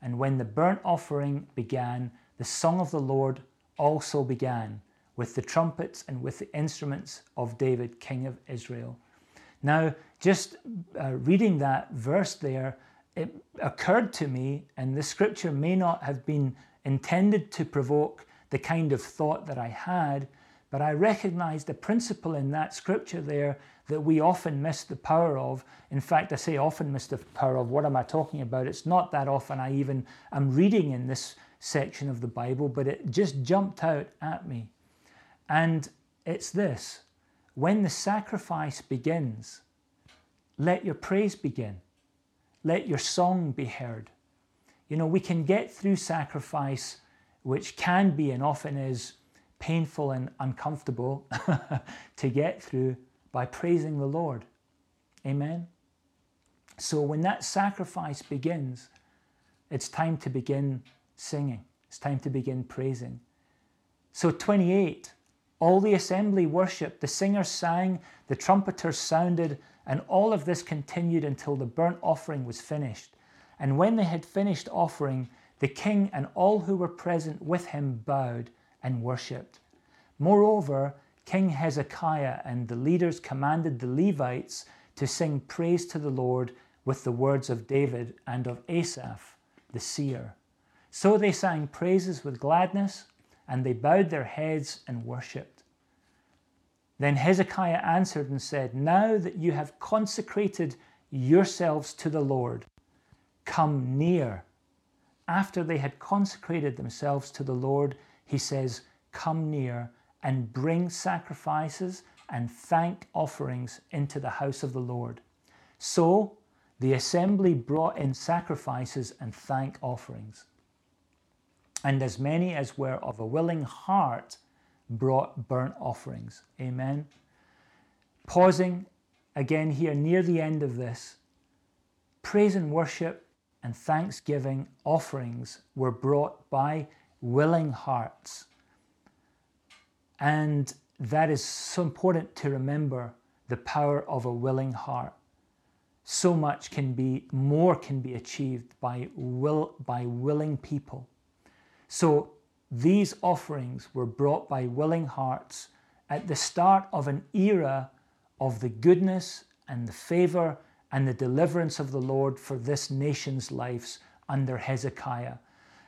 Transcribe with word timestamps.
And 0.00 0.16
when 0.16 0.38
the 0.38 0.44
burnt 0.44 0.78
offering 0.84 1.48
began, 1.56 2.12
the 2.38 2.44
song 2.44 2.78
of 2.78 2.92
the 2.92 3.00
Lord 3.00 3.40
also 3.78 4.22
began 4.22 4.80
with 5.16 5.34
the 5.34 5.42
trumpets 5.42 6.04
and 6.06 6.22
with 6.22 6.38
the 6.38 6.56
instruments 6.56 7.22
of 7.36 7.58
David, 7.58 7.98
king 7.98 8.28
of 8.28 8.38
Israel. 8.46 8.96
Now, 9.64 9.92
just 10.20 10.54
uh, 11.00 11.14
reading 11.14 11.58
that 11.58 11.90
verse 11.90 12.36
there, 12.36 12.78
it 13.16 13.34
occurred 13.60 14.12
to 14.14 14.28
me, 14.28 14.66
and 14.76 14.96
the 14.96 15.02
scripture 15.02 15.50
may 15.50 15.74
not 15.74 16.02
have 16.02 16.24
been 16.26 16.54
intended 16.84 17.50
to 17.52 17.64
provoke 17.64 18.26
the 18.50 18.58
kind 18.58 18.92
of 18.92 19.02
thought 19.02 19.46
that 19.46 19.58
I 19.58 19.68
had, 19.68 20.28
but 20.70 20.82
I 20.82 20.92
recognized 20.92 21.70
a 21.70 21.74
principle 21.74 22.34
in 22.34 22.50
that 22.50 22.74
scripture 22.74 23.20
there 23.20 23.58
that 23.88 24.00
we 24.00 24.20
often 24.20 24.60
miss 24.60 24.84
the 24.84 24.96
power 24.96 25.38
of. 25.38 25.64
In 25.90 26.00
fact, 26.00 26.32
I 26.32 26.36
say 26.36 26.56
often 26.56 26.92
miss 26.92 27.06
the 27.06 27.18
power 27.18 27.56
of. 27.56 27.70
What 27.70 27.84
am 27.84 27.96
I 27.96 28.02
talking 28.02 28.42
about? 28.42 28.66
It's 28.66 28.84
not 28.84 29.10
that 29.12 29.28
often 29.28 29.60
I 29.60 29.72
even 29.74 30.04
am 30.32 30.54
reading 30.54 30.90
in 30.90 31.06
this 31.06 31.36
section 31.60 32.10
of 32.10 32.20
the 32.20 32.26
Bible, 32.26 32.68
but 32.68 32.86
it 32.86 33.10
just 33.10 33.42
jumped 33.42 33.82
out 33.82 34.08
at 34.20 34.46
me. 34.46 34.68
And 35.48 35.88
it's 36.24 36.50
this 36.50 37.00
when 37.54 37.82
the 37.82 37.88
sacrifice 37.88 38.82
begins, 38.82 39.62
let 40.58 40.84
your 40.84 40.94
praise 40.94 41.34
begin, 41.34 41.80
let 42.66 42.88
your 42.88 42.98
song 42.98 43.52
be 43.52 43.64
heard. 43.64 44.10
You 44.88 44.96
know, 44.96 45.06
we 45.06 45.20
can 45.20 45.44
get 45.44 45.72
through 45.72 45.94
sacrifice, 45.96 47.00
which 47.44 47.76
can 47.76 48.16
be 48.16 48.32
and 48.32 48.42
often 48.42 48.76
is 48.76 49.12
painful 49.60 50.10
and 50.10 50.30
uncomfortable 50.40 51.28
to 52.16 52.28
get 52.28 52.60
through 52.60 52.96
by 53.30 53.46
praising 53.46 53.98
the 53.98 54.06
Lord. 54.06 54.44
Amen. 55.24 55.68
So 56.76 57.00
when 57.02 57.20
that 57.20 57.44
sacrifice 57.44 58.20
begins, 58.20 58.88
it's 59.70 59.88
time 59.88 60.16
to 60.18 60.28
begin 60.28 60.82
singing. 61.14 61.64
It's 61.86 62.00
time 62.00 62.18
to 62.20 62.30
begin 62.30 62.64
praising. 62.64 63.20
So, 64.12 64.32
28, 64.32 65.12
all 65.60 65.80
the 65.80 65.94
assembly 65.94 66.46
worshipped, 66.46 67.00
the 67.00 67.06
singers 67.06 67.48
sang, 67.48 68.00
the 68.26 68.36
trumpeters 68.36 68.98
sounded, 68.98 69.58
and 69.86 70.02
all 70.08 70.32
of 70.32 70.44
this 70.44 70.62
continued 70.62 71.24
until 71.24 71.56
the 71.56 71.64
burnt 71.64 71.98
offering 72.02 72.44
was 72.44 72.60
finished. 72.60 73.16
And 73.58 73.78
when 73.78 73.96
they 73.96 74.04
had 74.04 74.24
finished 74.24 74.68
offering, 74.70 75.28
the 75.60 75.68
king 75.68 76.10
and 76.12 76.28
all 76.34 76.60
who 76.60 76.76
were 76.76 76.88
present 76.88 77.40
with 77.40 77.66
him 77.66 78.02
bowed 78.04 78.50
and 78.82 79.02
worshipped. 79.02 79.60
Moreover, 80.18 80.94
King 81.24 81.48
Hezekiah 81.48 82.40
and 82.44 82.68
the 82.68 82.76
leaders 82.76 83.20
commanded 83.20 83.78
the 83.78 83.86
Levites 83.86 84.66
to 84.96 85.06
sing 85.06 85.40
praise 85.40 85.86
to 85.86 85.98
the 85.98 86.10
Lord 86.10 86.52
with 86.84 87.04
the 87.04 87.12
words 87.12 87.50
of 87.50 87.66
David 87.66 88.14
and 88.26 88.46
of 88.46 88.62
Asaph, 88.68 89.36
the 89.72 89.80
seer. 89.80 90.34
So 90.90 91.18
they 91.18 91.32
sang 91.32 91.66
praises 91.66 92.24
with 92.24 92.40
gladness, 92.40 93.06
and 93.48 93.64
they 93.64 93.72
bowed 93.72 94.08
their 94.10 94.24
heads 94.24 94.80
and 94.86 95.04
worshipped. 95.04 95.55
Then 96.98 97.16
Hezekiah 97.16 97.82
answered 97.84 98.30
and 98.30 98.40
said, 98.40 98.74
Now 98.74 99.18
that 99.18 99.36
you 99.36 99.52
have 99.52 99.78
consecrated 99.78 100.76
yourselves 101.10 101.92
to 101.94 102.10
the 102.10 102.20
Lord, 102.20 102.64
come 103.44 103.98
near. 103.98 104.44
After 105.28 105.62
they 105.62 105.78
had 105.78 105.98
consecrated 105.98 106.76
themselves 106.76 107.30
to 107.32 107.42
the 107.42 107.54
Lord, 107.54 107.96
he 108.24 108.38
says, 108.38 108.82
Come 109.12 109.50
near 109.50 109.90
and 110.22 110.52
bring 110.52 110.88
sacrifices 110.88 112.02
and 112.30 112.50
thank 112.50 113.06
offerings 113.12 113.80
into 113.90 114.18
the 114.18 114.30
house 114.30 114.62
of 114.62 114.72
the 114.72 114.80
Lord. 114.80 115.20
So 115.78 116.38
the 116.80 116.94
assembly 116.94 117.54
brought 117.54 117.98
in 117.98 118.14
sacrifices 118.14 119.14
and 119.20 119.34
thank 119.34 119.78
offerings. 119.80 120.44
And 121.84 122.02
as 122.02 122.18
many 122.18 122.54
as 122.54 122.76
were 122.76 122.96
of 122.96 123.20
a 123.20 123.26
willing 123.26 123.62
heart 123.62 124.38
brought 124.90 125.48
burnt 125.48 125.74
offerings. 125.80 126.42
Amen. 126.60 127.06
Pausing 128.26 128.86
again 129.34 129.70
here 129.70 129.94
near 129.94 130.22
the 130.22 130.40
end 130.40 130.62
of 130.62 130.76
this, 130.76 131.16
praise 132.22 132.56
and 132.56 132.70
worship 132.70 133.26
and 133.62 133.76
thanksgiving 133.76 134.68
offerings 134.84 135.62
were 135.74 135.90
brought 135.90 136.48
by 136.50 136.86
willing 137.20 137.72
hearts. 137.72 138.46
And 140.20 140.72
that 140.98 141.30
is 141.30 141.44
so 141.44 141.82
important 141.82 142.34
to 142.36 142.50
remember 142.50 143.14
the 143.48 143.56
power 143.58 144.08
of 144.08 144.24
a 144.24 144.32
willing 144.32 144.72
heart. 144.72 145.12
So 146.04 146.34
much 146.34 146.70
can 146.70 146.92
be, 146.92 147.24
more 147.32 147.74
can 147.74 148.00
be 148.00 148.14
achieved 148.14 148.74
by, 148.80 149.08
will, 149.16 149.74
by 149.84 150.06
willing 150.06 150.56
people. 150.56 151.08
So 151.88 152.30
these 152.70 153.14
offerings 153.22 153.88
were 153.94 154.06
brought 154.06 154.48
by 154.48 154.66
willing 154.66 155.06
hearts 155.06 155.68
at 156.10 156.26
the 156.26 156.36
start 156.36 156.88
of 156.92 157.08
an 157.08 157.24
era 157.32 157.90
of 158.40 158.60
the 158.60 158.68
goodness 158.68 159.44
and 159.68 159.86
the 159.86 159.92
favor 159.92 160.56
and 160.92 161.06
the 161.06 161.14
deliverance 161.14 161.80
of 161.80 161.90
the 161.90 162.00
Lord 162.00 162.38
for 162.38 162.58
this 162.58 162.90
nation's 162.90 163.50
lives 163.50 163.98
under 164.28 164.56
Hezekiah. 164.56 165.34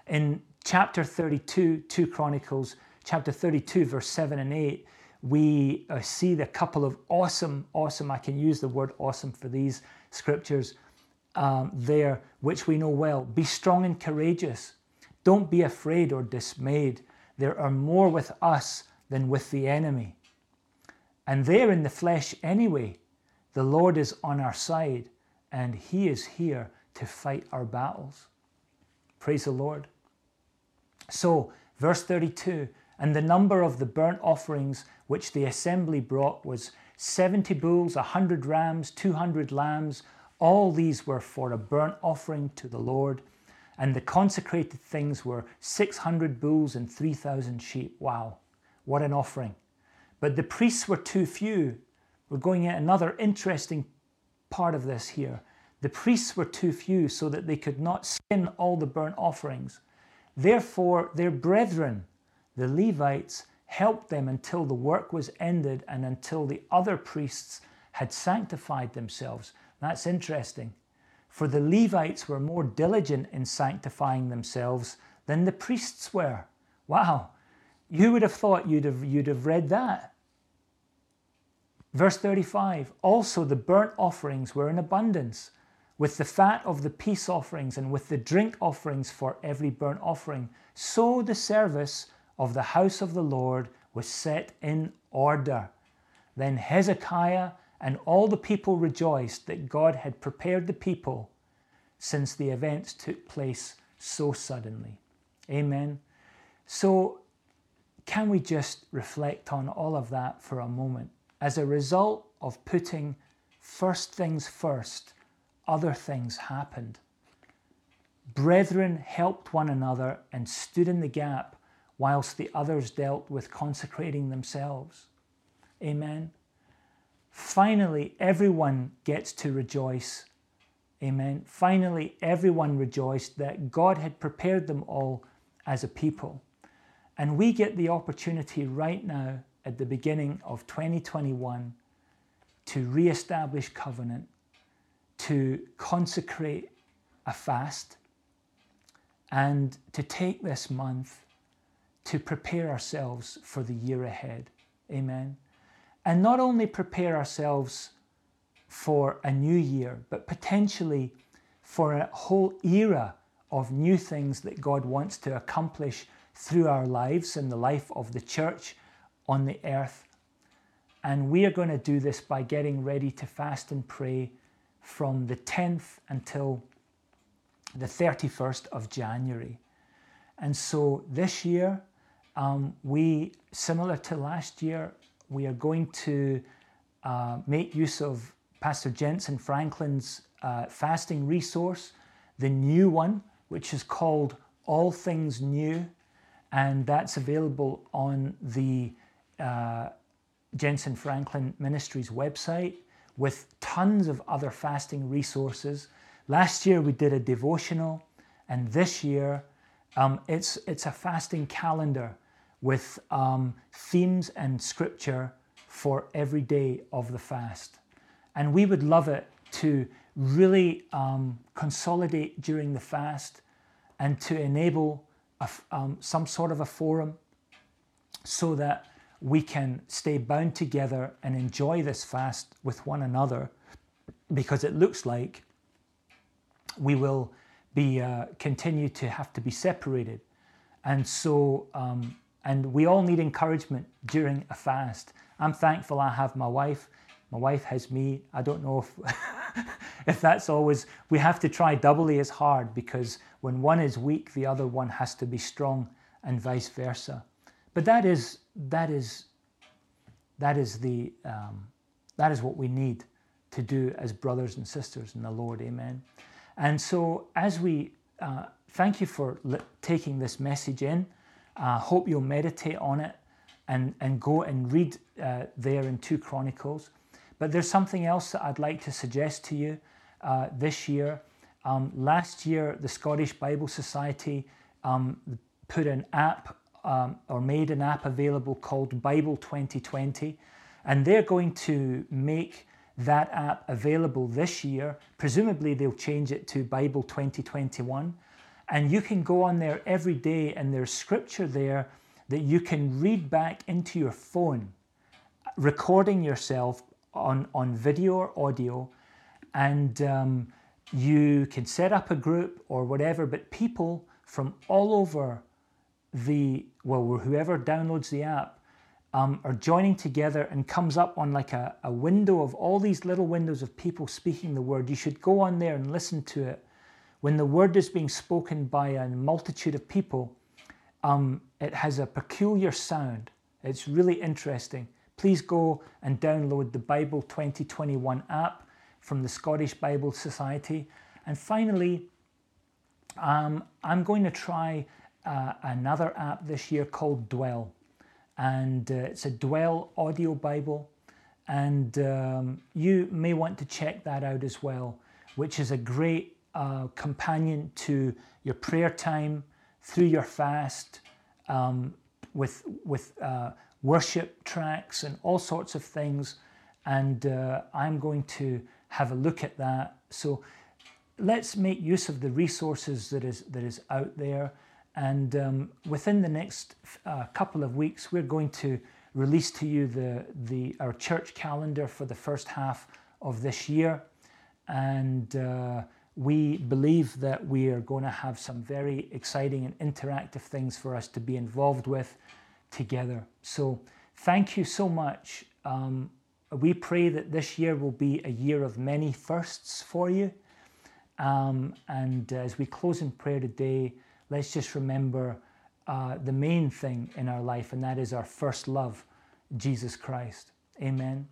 In 0.09 0.43
chapter 0.65 1.05
32, 1.05 1.79
2 1.89 2.07
Chronicles, 2.07 2.77
chapter 3.05 3.33
32, 3.33 3.85
verse 3.85 4.09
7 4.09 4.39
and 4.39 4.53
8, 4.53 4.87
we 5.23 5.87
uh, 5.91 6.01
see 6.01 6.35
the 6.35 6.47
couple 6.47 6.85
of 6.85 6.97
awesome, 7.09 7.67
awesome, 7.73 8.11
I 8.11 8.19
can 8.19 8.39
use 8.39 8.61
the 8.61 8.69
word 8.69 8.93
awesome 8.99 9.33
for 9.33 9.49
these 9.49 9.83
scriptures 10.11 10.75
um, 11.35 11.71
there, 11.75 12.23
which 12.41 12.67
we 12.67 12.79
know 12.79 12.89
well. 12.89 13.25
Be 13.25 13.45
strong 13.45 13.85
and 13.85 13.99
courageous. 13.99 14.75
Don't 15.29 15.51
be 15.51 15.61
afraid 15.61 16.11
or 16.11 16.23
dismayed. 16.23 17.03
There 17.37 17.61
are 17.61 17.71
more 17.71 18.09
with 18.09 18.33
us 18.41 18.85
than 19.11 19.29
with 19.29 19.51
the 19.51 19.69
enemy. 19.69 20.17
And 21.27 21.45
there 21.45 21.71
in 21.71 21.83
the 21.83 21.91
flesh, 21.91 22.35
anyway, 22.43 22.97
the 23.53 23.63
Lord 23.63 23.99
is 23.99 24.17
on 24.25 24.41
our 24.41 24.55
side 24.55 25.11
and 25.53 25.75
He 25.75 26.09
is 26.09 26.25
here 26.25 26.71
to 26.95 27.05
fight 27.05 27.45
our 27.53 27.67
battles. 27.67 28.29
Praise 29.19 29.45
the 29.45 29.51
Lord. 29.51 29.87
So, 31.11 31.53
verse 31.77 32.03
32 32.05 32.67
and 32.99 33.15
the 33.15 33.21
number 33.21 33.61
of 33.61 33.79
the 33.79 33.85
burnt 33.85 34.21
offerings 34.23 34.87
which 35.09 35.33
the 35.33 35.45
assembly 35.45 36.01
brought 36.01 36.47
was 36.47 36.71
70 36.97 37.53
bulls, 37.53 37.97
100 37.97 38.47
rams, 38.47 38.91
200 38.93 39.53
lambs. 39.53 40.05
All 40.39 40.73
these 40.73 41.07
were 41.07 41.21
for 41.21 41.53
a 41.53 41.59
burnt 41.59 41.97
offering 42.01 42.51
to 42.57 42.67
the 42.67 42.79
Lord. 42.79 43.21
And 43.79 43.95
the 43.95 44.01
consecrated 44.01 44.81
things 44.81 45.25
were 45.25 45.47
600 45.61 46.41
bulls 46.41 46.75
and 46.75 46.91
3,000 46.91 47.61
sheep. 47.61 47.97
Wow, 48.01 48.39
what 48.85 49.03
an 49.03 49.13
offering. 49.13 49.55
But 50.21 50.35
the 50.35 50.43
priests 50.43 50.89
were 50.89 50.97
too 50.97 51.27
few. 51.27 51.79
We're 52.29 52.39
going 52.39 52.67
at 52.67 52.79
another 52.79 53.15
interesting 53.19 53.85
part 54.51 54.75
of 54.75 54.85
this 54.85 55.09
here. 55.09 55.41
The 55.81 55.89
priests 55.89 56.37
were 56.37 56.45
too 56.45 56.73
few 56.73 57.09
so 57.09 57.29
that 57.29 57.47
they 57.47 57.57
could 57.57 57.79
not 57.79 58.05
skin 58.05 58.49
all 58.57 58.77
the 58.77 58.87
burnt 58.87 59.15
offerings. 59.17 59.81
Therefore, 60.37 61.11
their 61.15 61.31
brethren, 61.31 62.05
the 62.57 62.67
Levites 62.67 63.47
helped 63.67 64.09
them 64.09 64.29
until 64.29 64.65
the 64.65 64.75
work 64.75 65.13
was 65.13 65.31
ended 65.39 65.85
and 65.87 66.05
until 66.05 66.47
the 66.47 66.63
other 66.71 66.97
priests 66.97 67.61
had 67.93 68.13
sanctified 68.13 68.93
themselves. 68.93 69.53
That's 69.81 70.07
interesting. 70.07 70.73
For 71.39 71.47
the 71.47 71.61
Levites 71.61 72.29
were 72.29 72.41
more 72.41 72.65
diligent 72.65 73.29
in 73.31 73.45
sanctifying 73.45 74.29
themselves 74.29 74.97
than 75.27 75.45
the 75.45 75.53
priests 75.53 76.13
were. 76.13 76.47
Wow, 76.89 77.29
you 77.89 78.11
would 78.11 78.23
have 78.23 78.33
thought 78.33 78.69
you'd 78.69 78.83
have, 78.83 79.05
you'd 79.05 79.29
have 79.29 79.47
read 79.47 79.69
that. 79.69 80.15
Verse 81.95 82.17
35 82.17 82.93
Also 83.03 83.45
the 83.45 83.55
burnt 83.55 83.93
offerings 83.97 84.57
were 84.57 84.69
in 84.69 84.81
abundance, 84.81 85.53
with 85.97 86.17
the 86.17 86.25
fat 86.25 86.61
of 86.65 86.83
the 86.83 86.91
peace 86.91 87.29
offerings 87.29 87.79
and 87.79 87.93
with 87.93 88.09
the 88.09 88.19
drink 88.19 88.57
offerings 88.61 89.13
for 89.13 89.37
every 89.45 89.71
burnt 89.71 90.01
offering. 90.03 90.49
So 90.75 91.23
the 91.23 91.37
service 91.37 92.07
of 92.37 92.53
the 92.53 92.63
house 92.63 93.01
of 93.01 93.15
the 93.15 93.23
Lord 93.23 93.69
was 93.95 94.09
set 94.09 94.55
in 94.61 94.93
order. 95.13 95.71
Then 96.37 96.57
Hezekiah 96.57 97.53
and 97.81 97.99
all 98.05 98.27
the 98.27 98.37
people 98.37 98.77
rejoiced 98.77 99.47
that 99.47 99.69
God 99.69 99.95
had 99.97 100.21
prepared 100.21 100.67
the 100.67 100.73
people 100.73 101.31
since 101.99 102.35
the 102.35 102.51
events 102.51 102.93
took 102.93 103.29
place 103.29 103.77
so 103.99 104.33
suddenly. 104.33 104.99
Amen. 105.51 106.01
So, 106.67 107.21
can 108.07 108.29
we 108.29 108.41
just 108.41 108.87
reflect 108.91 109.53
on 109.53 109.69
all 109.69 109.97
of 109.97 110.11
that 110.11 110.43
for 110.43 110.61
a 110.61 110.69
moment? 110.69 111.11
As 111.41 111.59
a 111.59 111.67
result 111.67 112.27
of 112.41 112.65
putting 112.65 113.17
first 113.61 114.13
things 114.15 114.49
first, 114.49 115.13
other 115.67 115.93
things 115.93 116.37
happened. 116.37 116.99
Brethren 118.35 118.97
helped 118.97 119.53
one 119.53 119.69
another 119.69 120.21
and 120.33 120.49
stood 120.49 120.89
in 120.89 121.01
the 121.01 121.09
gap 121.09 121.57
whilst 121.99 122.37
the 122.37 122.51
others 122.55 122.91
dealt 122.91 123.29
with 123.29 123.51
consecrating 123.51 124.31
themselves. 124.31 125.07
Amen. 125.83 126.31
Finally, 127.39 128.17
everyone 128.19 128.91
gets 129.05 129.33
to 129.33 129.53
rejoice. 129.53 130.25
Amen. 131.05 131.41
Finally, 131.47 132.17
everyone 132.21 132.77
rejoiced 132.77 133.39
that 133.39 133.71
God 133.71 133.97
had 133.97 134.19
prepared 134.19 134.67
them 134.67 134.83
all 134.89 135.25
as 135.65 135.85
a 135.85 135.89
people. 135.89 136.43
And 137.17 137.39
we 137.39 137.53
get 137.53 137.77
the 137.77 137.91
opportunity 137.91 138.67
right 138.67 139.07
now 139.07 139.39
at 139.65 139.79
the 139.79 139.87
beginning 139.87 140.41
of 140.45 140.67
2021 140.67 141.73
to 142.67 142.81
re-establish 142.87 143.69
covenant, 143.69 144.29
to 145.19 145.61
consecrate 145.77 146.71
a 147.27 147.33
fast, 147.33 147.99
and 149.31 149.79
to 149.93 150.03
take 150.03 150.43
this 150.43 150.71
month 150.71 151.25
to 152.03 152.19
prepare 152.19 152.69
ourselves 152.69 153.39
for 153.45 153.63
the 153.63 153.75
year 153.75 154.03
ahead. 154.03 154.51
Amen. 154.91 155.37
And 156.09 156.23
not 156.23 156.41
only 156.41 156.65
prepare 156.65 157.19
ourselves 157.19 157.91
for 158.67 159.21
a 159.25 159.31
new 159.31 159.59
year, 159.59 160.01
but 160.09 160.27
potentially 160.27 161.13
for 161.61 161.93
a 161.93 162.09
whole 162.13 162.55
era 162.63 163.15
of 163.53 163.71
new 163.71 163.99
things 163.99 164.41
that 164.41 164.59
God 164.59 164.87
wants 164.87 165.19
to 165.19 165.37
accomplish 165.37 166.07
through 166.35 166.67
our 166.67 166.87
lives 166.87 167.37
and 167.37 167.53
the 167.53 167.57
life 167.57 167.93
of 167.95 168.11
the 168.15 168.23
church 168.23 168.75
on 169.29 169.45
the 169.45 169.61
earth. 169.65 170.09
And 171.05 171.29
we 171.29 171.45
are 171.45 171.51
going 171.51 171.69
to 171.69 171.77
do 171.77 172.01
this 172.01 172.23
by 172.23 172.41
getting 172.41 172.83
ready 172.83 173.11
to 173.11 173.27
fast 173.27 173.71
and 173.71 173.87
pray 173.87 174.33
from 174.81 175.27
the 175.27 175.37
10th 175.37 175.99
until 176.09 176.65
the 177.77 177.85
31st 177.85 178.67
of 178.69 178.89
January. 178.89 179.59
And 180.39 180.57
so 180.57 181.05
this 181.11 181.45
year, 181.45 181.83
um, 182.35 182.75
we, 182.83 183.33
similar 183.53 183.99
to 183.99 184.17
last 184.17 184.63
year, 184.63 184.95
we 185.29 185.47
are 185.47 185.53
going 185.55 185.87
to 185.89 186.43
uh, 187.05 187.39
make 187.47 187.75
use 187.75 188.01
of 188.01 188.33
Pastor 188.61 188.91
Jentezen 188.91 189.41
Franklin's 189.41 190.23
uh, 190.43 190.67
fasting 190.67 191.27
resource, 191.27 191.93
the 192.39 192.49
new 192.49 192.89
one, 192.89 193.23
which 193.49 193.75
is 193.75 193.83
called 193.83 194.37
All 194.67 194.91
Things 194.91 195.41
New. 195.41 195.87
and 196.53 196.87
that's 196.87 197.17
available 197.17 197.83
on 197.93 198.35
the 198.41 198.93
uh, 199.39 199.91
Jentezen 200.57 200.97
Franklin 200.97 201.55
Ministries 201.59 202.11
website 202.11 202.75
with 203.17 203.47
tons 203.61 204.09
of 204.09 204.23
other 204.29 204.51
fasting 204.51 205.09
resources. 205.11 205.89
Last 206.29 206.65
year 206.67 206.81
we 206.81 206.93
did 206.93 207.13
a 207.13 207.21
devotional, 207.21 208.03
and 208.49 208.69
this 208.69 209.05
year 209.05 209.45
um, 209.97 210.21
it's 210.29 210.57
it's 210.67 210.87
a 210.87 210.93
fasting 210.93 211.47
calendar 211.47 212.17
with 212.61 212.99
um, 213.11 213.55
themes 213.73 214.31
and 214.31 214.61
scripture 214.61 215.33
for 215.67 216.09
every 216.15 216.41
day 216.41 216.83
of 216.93 217.13
the 217.13 217.19
fast. 217.19 217.79
And 218.35 218.53
we 218.53 218.67
would 218.67 218.83
love 218.83 219.09
it 219.09 219.29
to 219.53 219.87
really 220.17 220.85
um, 220.93 221.39
consolidate 221.55 222.41
during 222.41 222.73
the 222.73 222.81
fast 222.81 223.43
and 223.99 224.21
to 224.21 224.41
enable 224.41 225.05
a, 225.41 225.49
um, 225.71 225.97
some 226.01 226.27
sort 226.27 226.51
of 226.53 226.61
a 226.61 226.65
forum 226.65 227.15
so 228.25 228.55
that 228.55 228.87
we 229.21 229.43
can 229.43 229.81
stay 229.89 230.19
bound 230.19 230.55
together 230.55 231.13
and 231.23 231.35
enjoy 231.35 231.83
this 231.83 232.05
fast 232.05 232.55
with 232.63 232.85
one 232.87 233.03
another 233.03 233.51
because 234.35 234.65
it 234.65 234.75
looks 234.75 235.07
like 235.07 235.43
we 236.79 236.95
will 236.95 237.33
be 237.75 238.01
uh, 238.01 238.27
continue 238.39 238.89
to 238.89 239.09
have 239.09 239.33
to 239.33 239.41
be 239.41 239.51
separated 239.51 240.21
and 240.85 241.07
so 241.07 241.67
um, 241.75 242.17
and 242.49 242.73
we 242.77 242.87
all 242.87 243.03
need 243.03 243.21
encouragement 243.21 243.87
during 244.07 244.45
a 244.51 244.55
fast 244.55 245.13
i'm 245.39 245.53
thankful 245.53 246.01
i 246.01 246.09
have 246.09 246.35
my 246.37 246.51
wife 246.61 246.89
my 247.31 247.39
wife 247.39 247.65
has 247.65 247.91
me 247.91 248.23
i 248.33 248.43
don't 248.43 248.63
know 248.63 248.79
if 248.85 248.91
if 250.07 250.21
that's 250.21 250.49
always 250.49 250.87
we 251.11 251.19
have 251.19 251.39
to 251.39 251.49
try 251.49 251.75
doubly 251.75 252.19
as 252.19 252.31
hard 252.31 252.75
because 252.75 253.19
when 253.43 253.63
one 253.63 253.81
is 253.81 253.99
weak 253.99 254.33
the 254.35 254.47
other 254.47 254.67
one 254.67 254.89
has 254.89 255.15
to 255.15 255.27
be 255.27 255.39
strong 255.39 255.89
and 256.25 256.41
vice 256.41 256.69
versa 256.69 257.25
but 257.75 257.85
that 257.85 258.05
is 258.05 258.39
that 258.57 258.91
is 258.91 259.27
that 260.39 260.57
is 260.57 260.79
the 260.79 261.13
um, 261.25 261.69
that 262.17 262.33
is 262.33 262.43
what 262.43 262.57
we 262.57 262.69
need 262.69 263.05
to 263.51 263.63
do 263.63 263.95
as 263.99 264.13
brothers 264.13 264.57
and 264.57 264.67
sisters 264.67 265.15
in 265.15 265.23
the 265.23 265.31
Lord. 265.31 265.63
Amen. 265.63 266.03
And 266.57 266.81
so 266.81 267.29
as 267.37 267.61
we 267.61 267.93
uh, 268.21 268.47
thank 268.71 269.01
you 269.01 269.07
for 269.07 269.39
li- 269.45 269.59
taking 269.83 270.19
this 270.19 270.41
message 270.41 270.83
in. 270.83 271.07
Uh, 271.59 271.79
hope 271.79 272.09
you'll 272.09 272.21
meditate 272.21 272.77
on 272.77 273.01
it 273.01 273.17
and 273.67 273.95
and 274.01 274.21
go 274.21 274.43
and 274.43 274.73
read 274.73 274.97
uh, 275.23 275.45
there 275.57 275.83
in 275.83 275.99
Two 275.99 276.19
Chronicles. 276.19 276.91
But 277.39 277.53
there's 277.53 277.71
something 277.71 278.07
else 278.07 278.33
that 278.33 278.43
I'd 278.43 278.59
like 278.59 278.83
to 278.85 278.93
suggest 278.93 279.45
to 279.45 279.57
you 279.57 279.79
uh, 280.23 280.49
this 280.57 280.89
year. 280.89 281.21
Um, 281.65 281.93
last 281.95 282.47
year, 282.47 282.77
the 282.81 282.89
Scottish 282.89 283.33
Bible 283.33 283.69
Society 283.69 284.47
um, 284.85 285.21
put 285.69 285.87
an 285.87 286.05
app 286.13 286.57
um, 286.85 287.17
or 287.29 287.41
made 287.41 287.71
an 287.71 287.83
app 287.83 288.07
available 288.07 288.55
called 288.55 289.01
Bible 289.03 289.37
2020. 289.37 290.39
And 290.85 291.05
they're 291.05 291.23
going 291.23 291.53
to 291.55 292.05
make 292.11 292.67
that 292.97 293.31
app 293.33 293.69
available 293.69 294.27
this 294.27 294.65
year. 294.65 294.99
Presumably, 295.19 295.75
they'll 295.75 295.93
change 295.93 296.33
it 296.33 296.47
to 296.49 296.65
Bible 296.65 297.03
2021. 297.03 298.15
And 298.71 298.91
you 298.91 299.01
can 299.01 299.23
go 299.23 299.43
on 299.43 299.59
there 299.59 299.81
every 299.87 300.15
day, 300.15 300.53
and 300.55 300.73
there's 300.73 300.93
scripture 300.93 301.47
there 301.47 301.89
that 302.29 302.41
you 302.41 302.61
can 302.61 303.01
read 303.01 303.31
back 303.31 303.63
into 303.67 303.99
your 303.99 304.13
phone, 304.13 304.73
recording 305.57 306.23
yourself 306.23 306.83
on, 307.15 307.49
on 307.55 307.75
video 307.75 308.15
or 308.15 308.33
audio. 308.39 308.91
And 309.55 310.03
um, 310.03 310.53
you 310.93 311.47
can 311.47 311.65
set 311.65 311.93
up 311.93 312.11
a 312.11 312.15
group 312.15 312.63
or 312.69 312.85
whatever, 312.85 313.27
but 313.27 313.51
people 313.51 314.05
from 314.23 314.55
all 314.69 314.95
over 314.95 315.43
the 316.13 316.67
well 316.85 317.19
whoever 317.19 317.59
downloads 317.59 318.09
the 318.11 318.23
app 318.23 318.59
um, 319.13 319.41
are 319.45 319.55
joining 319.55 319.95
together 319.95 320.43
and 320.51 320.67
comes 320.67 320.97
up 320.97 321.19
on 321.19 321.33
like 321.33 321.53
a, 321.53 321.75
a 321.85 321.93
window 321.93 322.43
of 322.43 322.55
all 322.55 322.79
these 322.79 323.05
little 323.05 323.27
windows 323.27 323.63
of 323.63 323.77
people 323.77 324.07
speaking 324.07 324.55
the 324.55 324.63
word 324.63 324.89
you 324.89 324.97
should 324.97 325.21
go 325.21 325.41
on 325.41 325.59
there 325.59 325.75
and 325.75 325.91
listen 325.91 326.23
to 326.23 326.43
it 326.43 326.65
when 327.21 327.37
the 327.37 327.45
word 327.45 327.77
is 327.77 327.89
being 327.89 328.09
spoken 328.09 328.65
by 328.65 328.89
a 328.91 329.09
multitude 329.09 329.75
of 329.75 329.87
people 329.89 330.37
um, 331.05 331.41
it 331.61 331.75
has 331.75 331.99
a 331.99 332.07
peculiar 332.07 332.73
sound 332.73 333.31
it's 333.63 333.89
really 333.89 334.15
interesting 334.15 334.87
please 335.17 335.41
go 335.41 335.83
and 336.03 336.21
download 336.21 336.73
the 336.73 336.79
bible 336.79 337.23
2021 337.23 338.23
app 338.31 338.67
from 339.01 339.23
the 339.23 339.29
scottish 339.29 339.75
bible 339.75 340.13
society 340.13 340.89
and 341.27 341.39
finally 341.39 342.07
um, 343.19 343.63
i'm 343.85 344.03
going 344.03 344.25
to 344.25 344.31
try 344.31 344.85
uh, 345.29 345.53
another 345.63 346.17
app 346.17 346.47
this 346.47 346.73
year 346.73 346.87
called 346.87 347.29
Dwell. 347.29 347.71
And 348.39 348.91
uh, 348.91 348.95
it's 348.95 349.27
a 349.27 349.31
Dwell 349.31 349.93
audio 349.97 350.35
Bible. 350.35 350.91
And 351.49 351.99
um, 351.99 352.61
you 352.75 353.09
may 353.11 353.35
want 353.35 353.59
to 353.59 353.65
check 353.67 354.05
that 354.05 354.25
out 354.25 354.43
as 354.43 354.63
well, 354.63 354.99
which 355.37 355.61
is 355.61 355.71
a 355.71 355.77
great 355.77 356.38
uh, 356.55 356.87
companion 356.95 357.71
to 357.75 358.15
your 358.45 358.55
prayer 358.55 358.91
time 358.91 359.45
through 359.83 360.07
your 360.07 360.23
fast 360.23 361.01
um, 361.49 361.95
with, 362.35 362.63
with 362.85 363.13
uh, 363.23 363.51
worship 363.83 364.43
tracks 364.45 365.05
and 365.05 365.19
all 365.23 365.39
sorts 365.39 365.75
of 365.75 365.83
things. 365.83 366.37
And 366.87 367.27
uh, 367.27 367.63
I'm 367.75 367.99
going 367.99 368.23
to 368.25 368.61
have 368.89 369.13
a 369.13 369.15
look 369.15 369.45
at 369.45 369.57
that. 369.59 369.97
So 370.11 370.43
let's 371.19 371.57
make 371.57 371.81
use 371.81 372.09
of 372.09 372.21
the 372.21 372.31
resources 372.31 373.11
that 373.11 373.25
is, 373.25 373.43
that 373.43 373.63
is 373.63 373.81
out 373.91 374.17
there. 374.17 374.53
And 374.97 375.37
um, 375.37 375.71
within 375.89 376.23
the 376.23 376.29
next 376.29 376.75
uh, 377.07 377.27
couple 377.35 377.63
of 377.63 377.77
weeks, 377.77 378.11
we're 378.11 378.23
going 378.23 378.51
to 378.51 378.81
release 379.15 379.51
to 379.53 379.67
you 379.67 379.87
the, 379.87 380.25
the, 380.45 380.75
our 380.81 380.93
church 380.93 381.35
calendar 381.35 381.87
for 381.87 382.05
the 382.05 382.15
first 382.15 382.49
half 382.49 382.87
of 383.23 383.43
this 383.43 383.69
year. 383.69 384.03
And 384.69 385.35
uh, 385.37 385.83
we 386.19 386.57
believe 386.57 387.19
that 387.21 387.47
we 387.47 387.69
are 387.69 387.79
going 387.79 388.03
to 388.03 388.11
have 388.11 388.41
some 388.41 388.61
very 388.61 389.09
exciting 389.13 389.65
and 389.65 389.95
interactive 389.95 390.41
things 390.41 390.77
for 390.77 390.97
us 390.97 391.07
to 391.07 391.21
be 391.21 391.37
involved 391.37 391.87
with 391.87 392.17
together. 392.73 393.25
So, 393.43 393.81
thank 394.17 394.57
you 394.57 394.65
so 394.65 394.89
much. 394.89 395.45
Um, 395.65 396.11
we 396.51 396.75
pray 396.75 397.09
that 397.09 397.31
this 397.31 397.57
year 397.57 397.77
will 397.77 397.93
be 397.93 398.21
a 398.25 398.31
year 398.31 398.65
of 398.65 398.79
many 398.79 399.13
firsts 399.13 399.81
for 399.81 400.11
you. 400.11 400.33
Um, 401.21 401.75
and 401.87 402.33
as 402.33 402.59
we 402.59 402.67
close 402.67 403.01
in 403.01 403.13
prayer 403.13 403.39
today, 403.39 403.95
let's 404.29 404.53
just 404.53 404.75
remember 404.75 405.37
uh, 405.87 406.19
the 406.25 406.33
main 406.33 406.69
thing 406.69 407.11
in 407.17 407.29
our 407.29 407.41
life, 407.41 407.73
and 407.73 407.85
that 407.85 407.97
is 407.97 408.13
our 408.13 408.25
first 408.25 408.67
love, 408.67 409.05
Jesus 409.57 409.95
Christ. 409.95 410.51
Amen. 410.83 411.29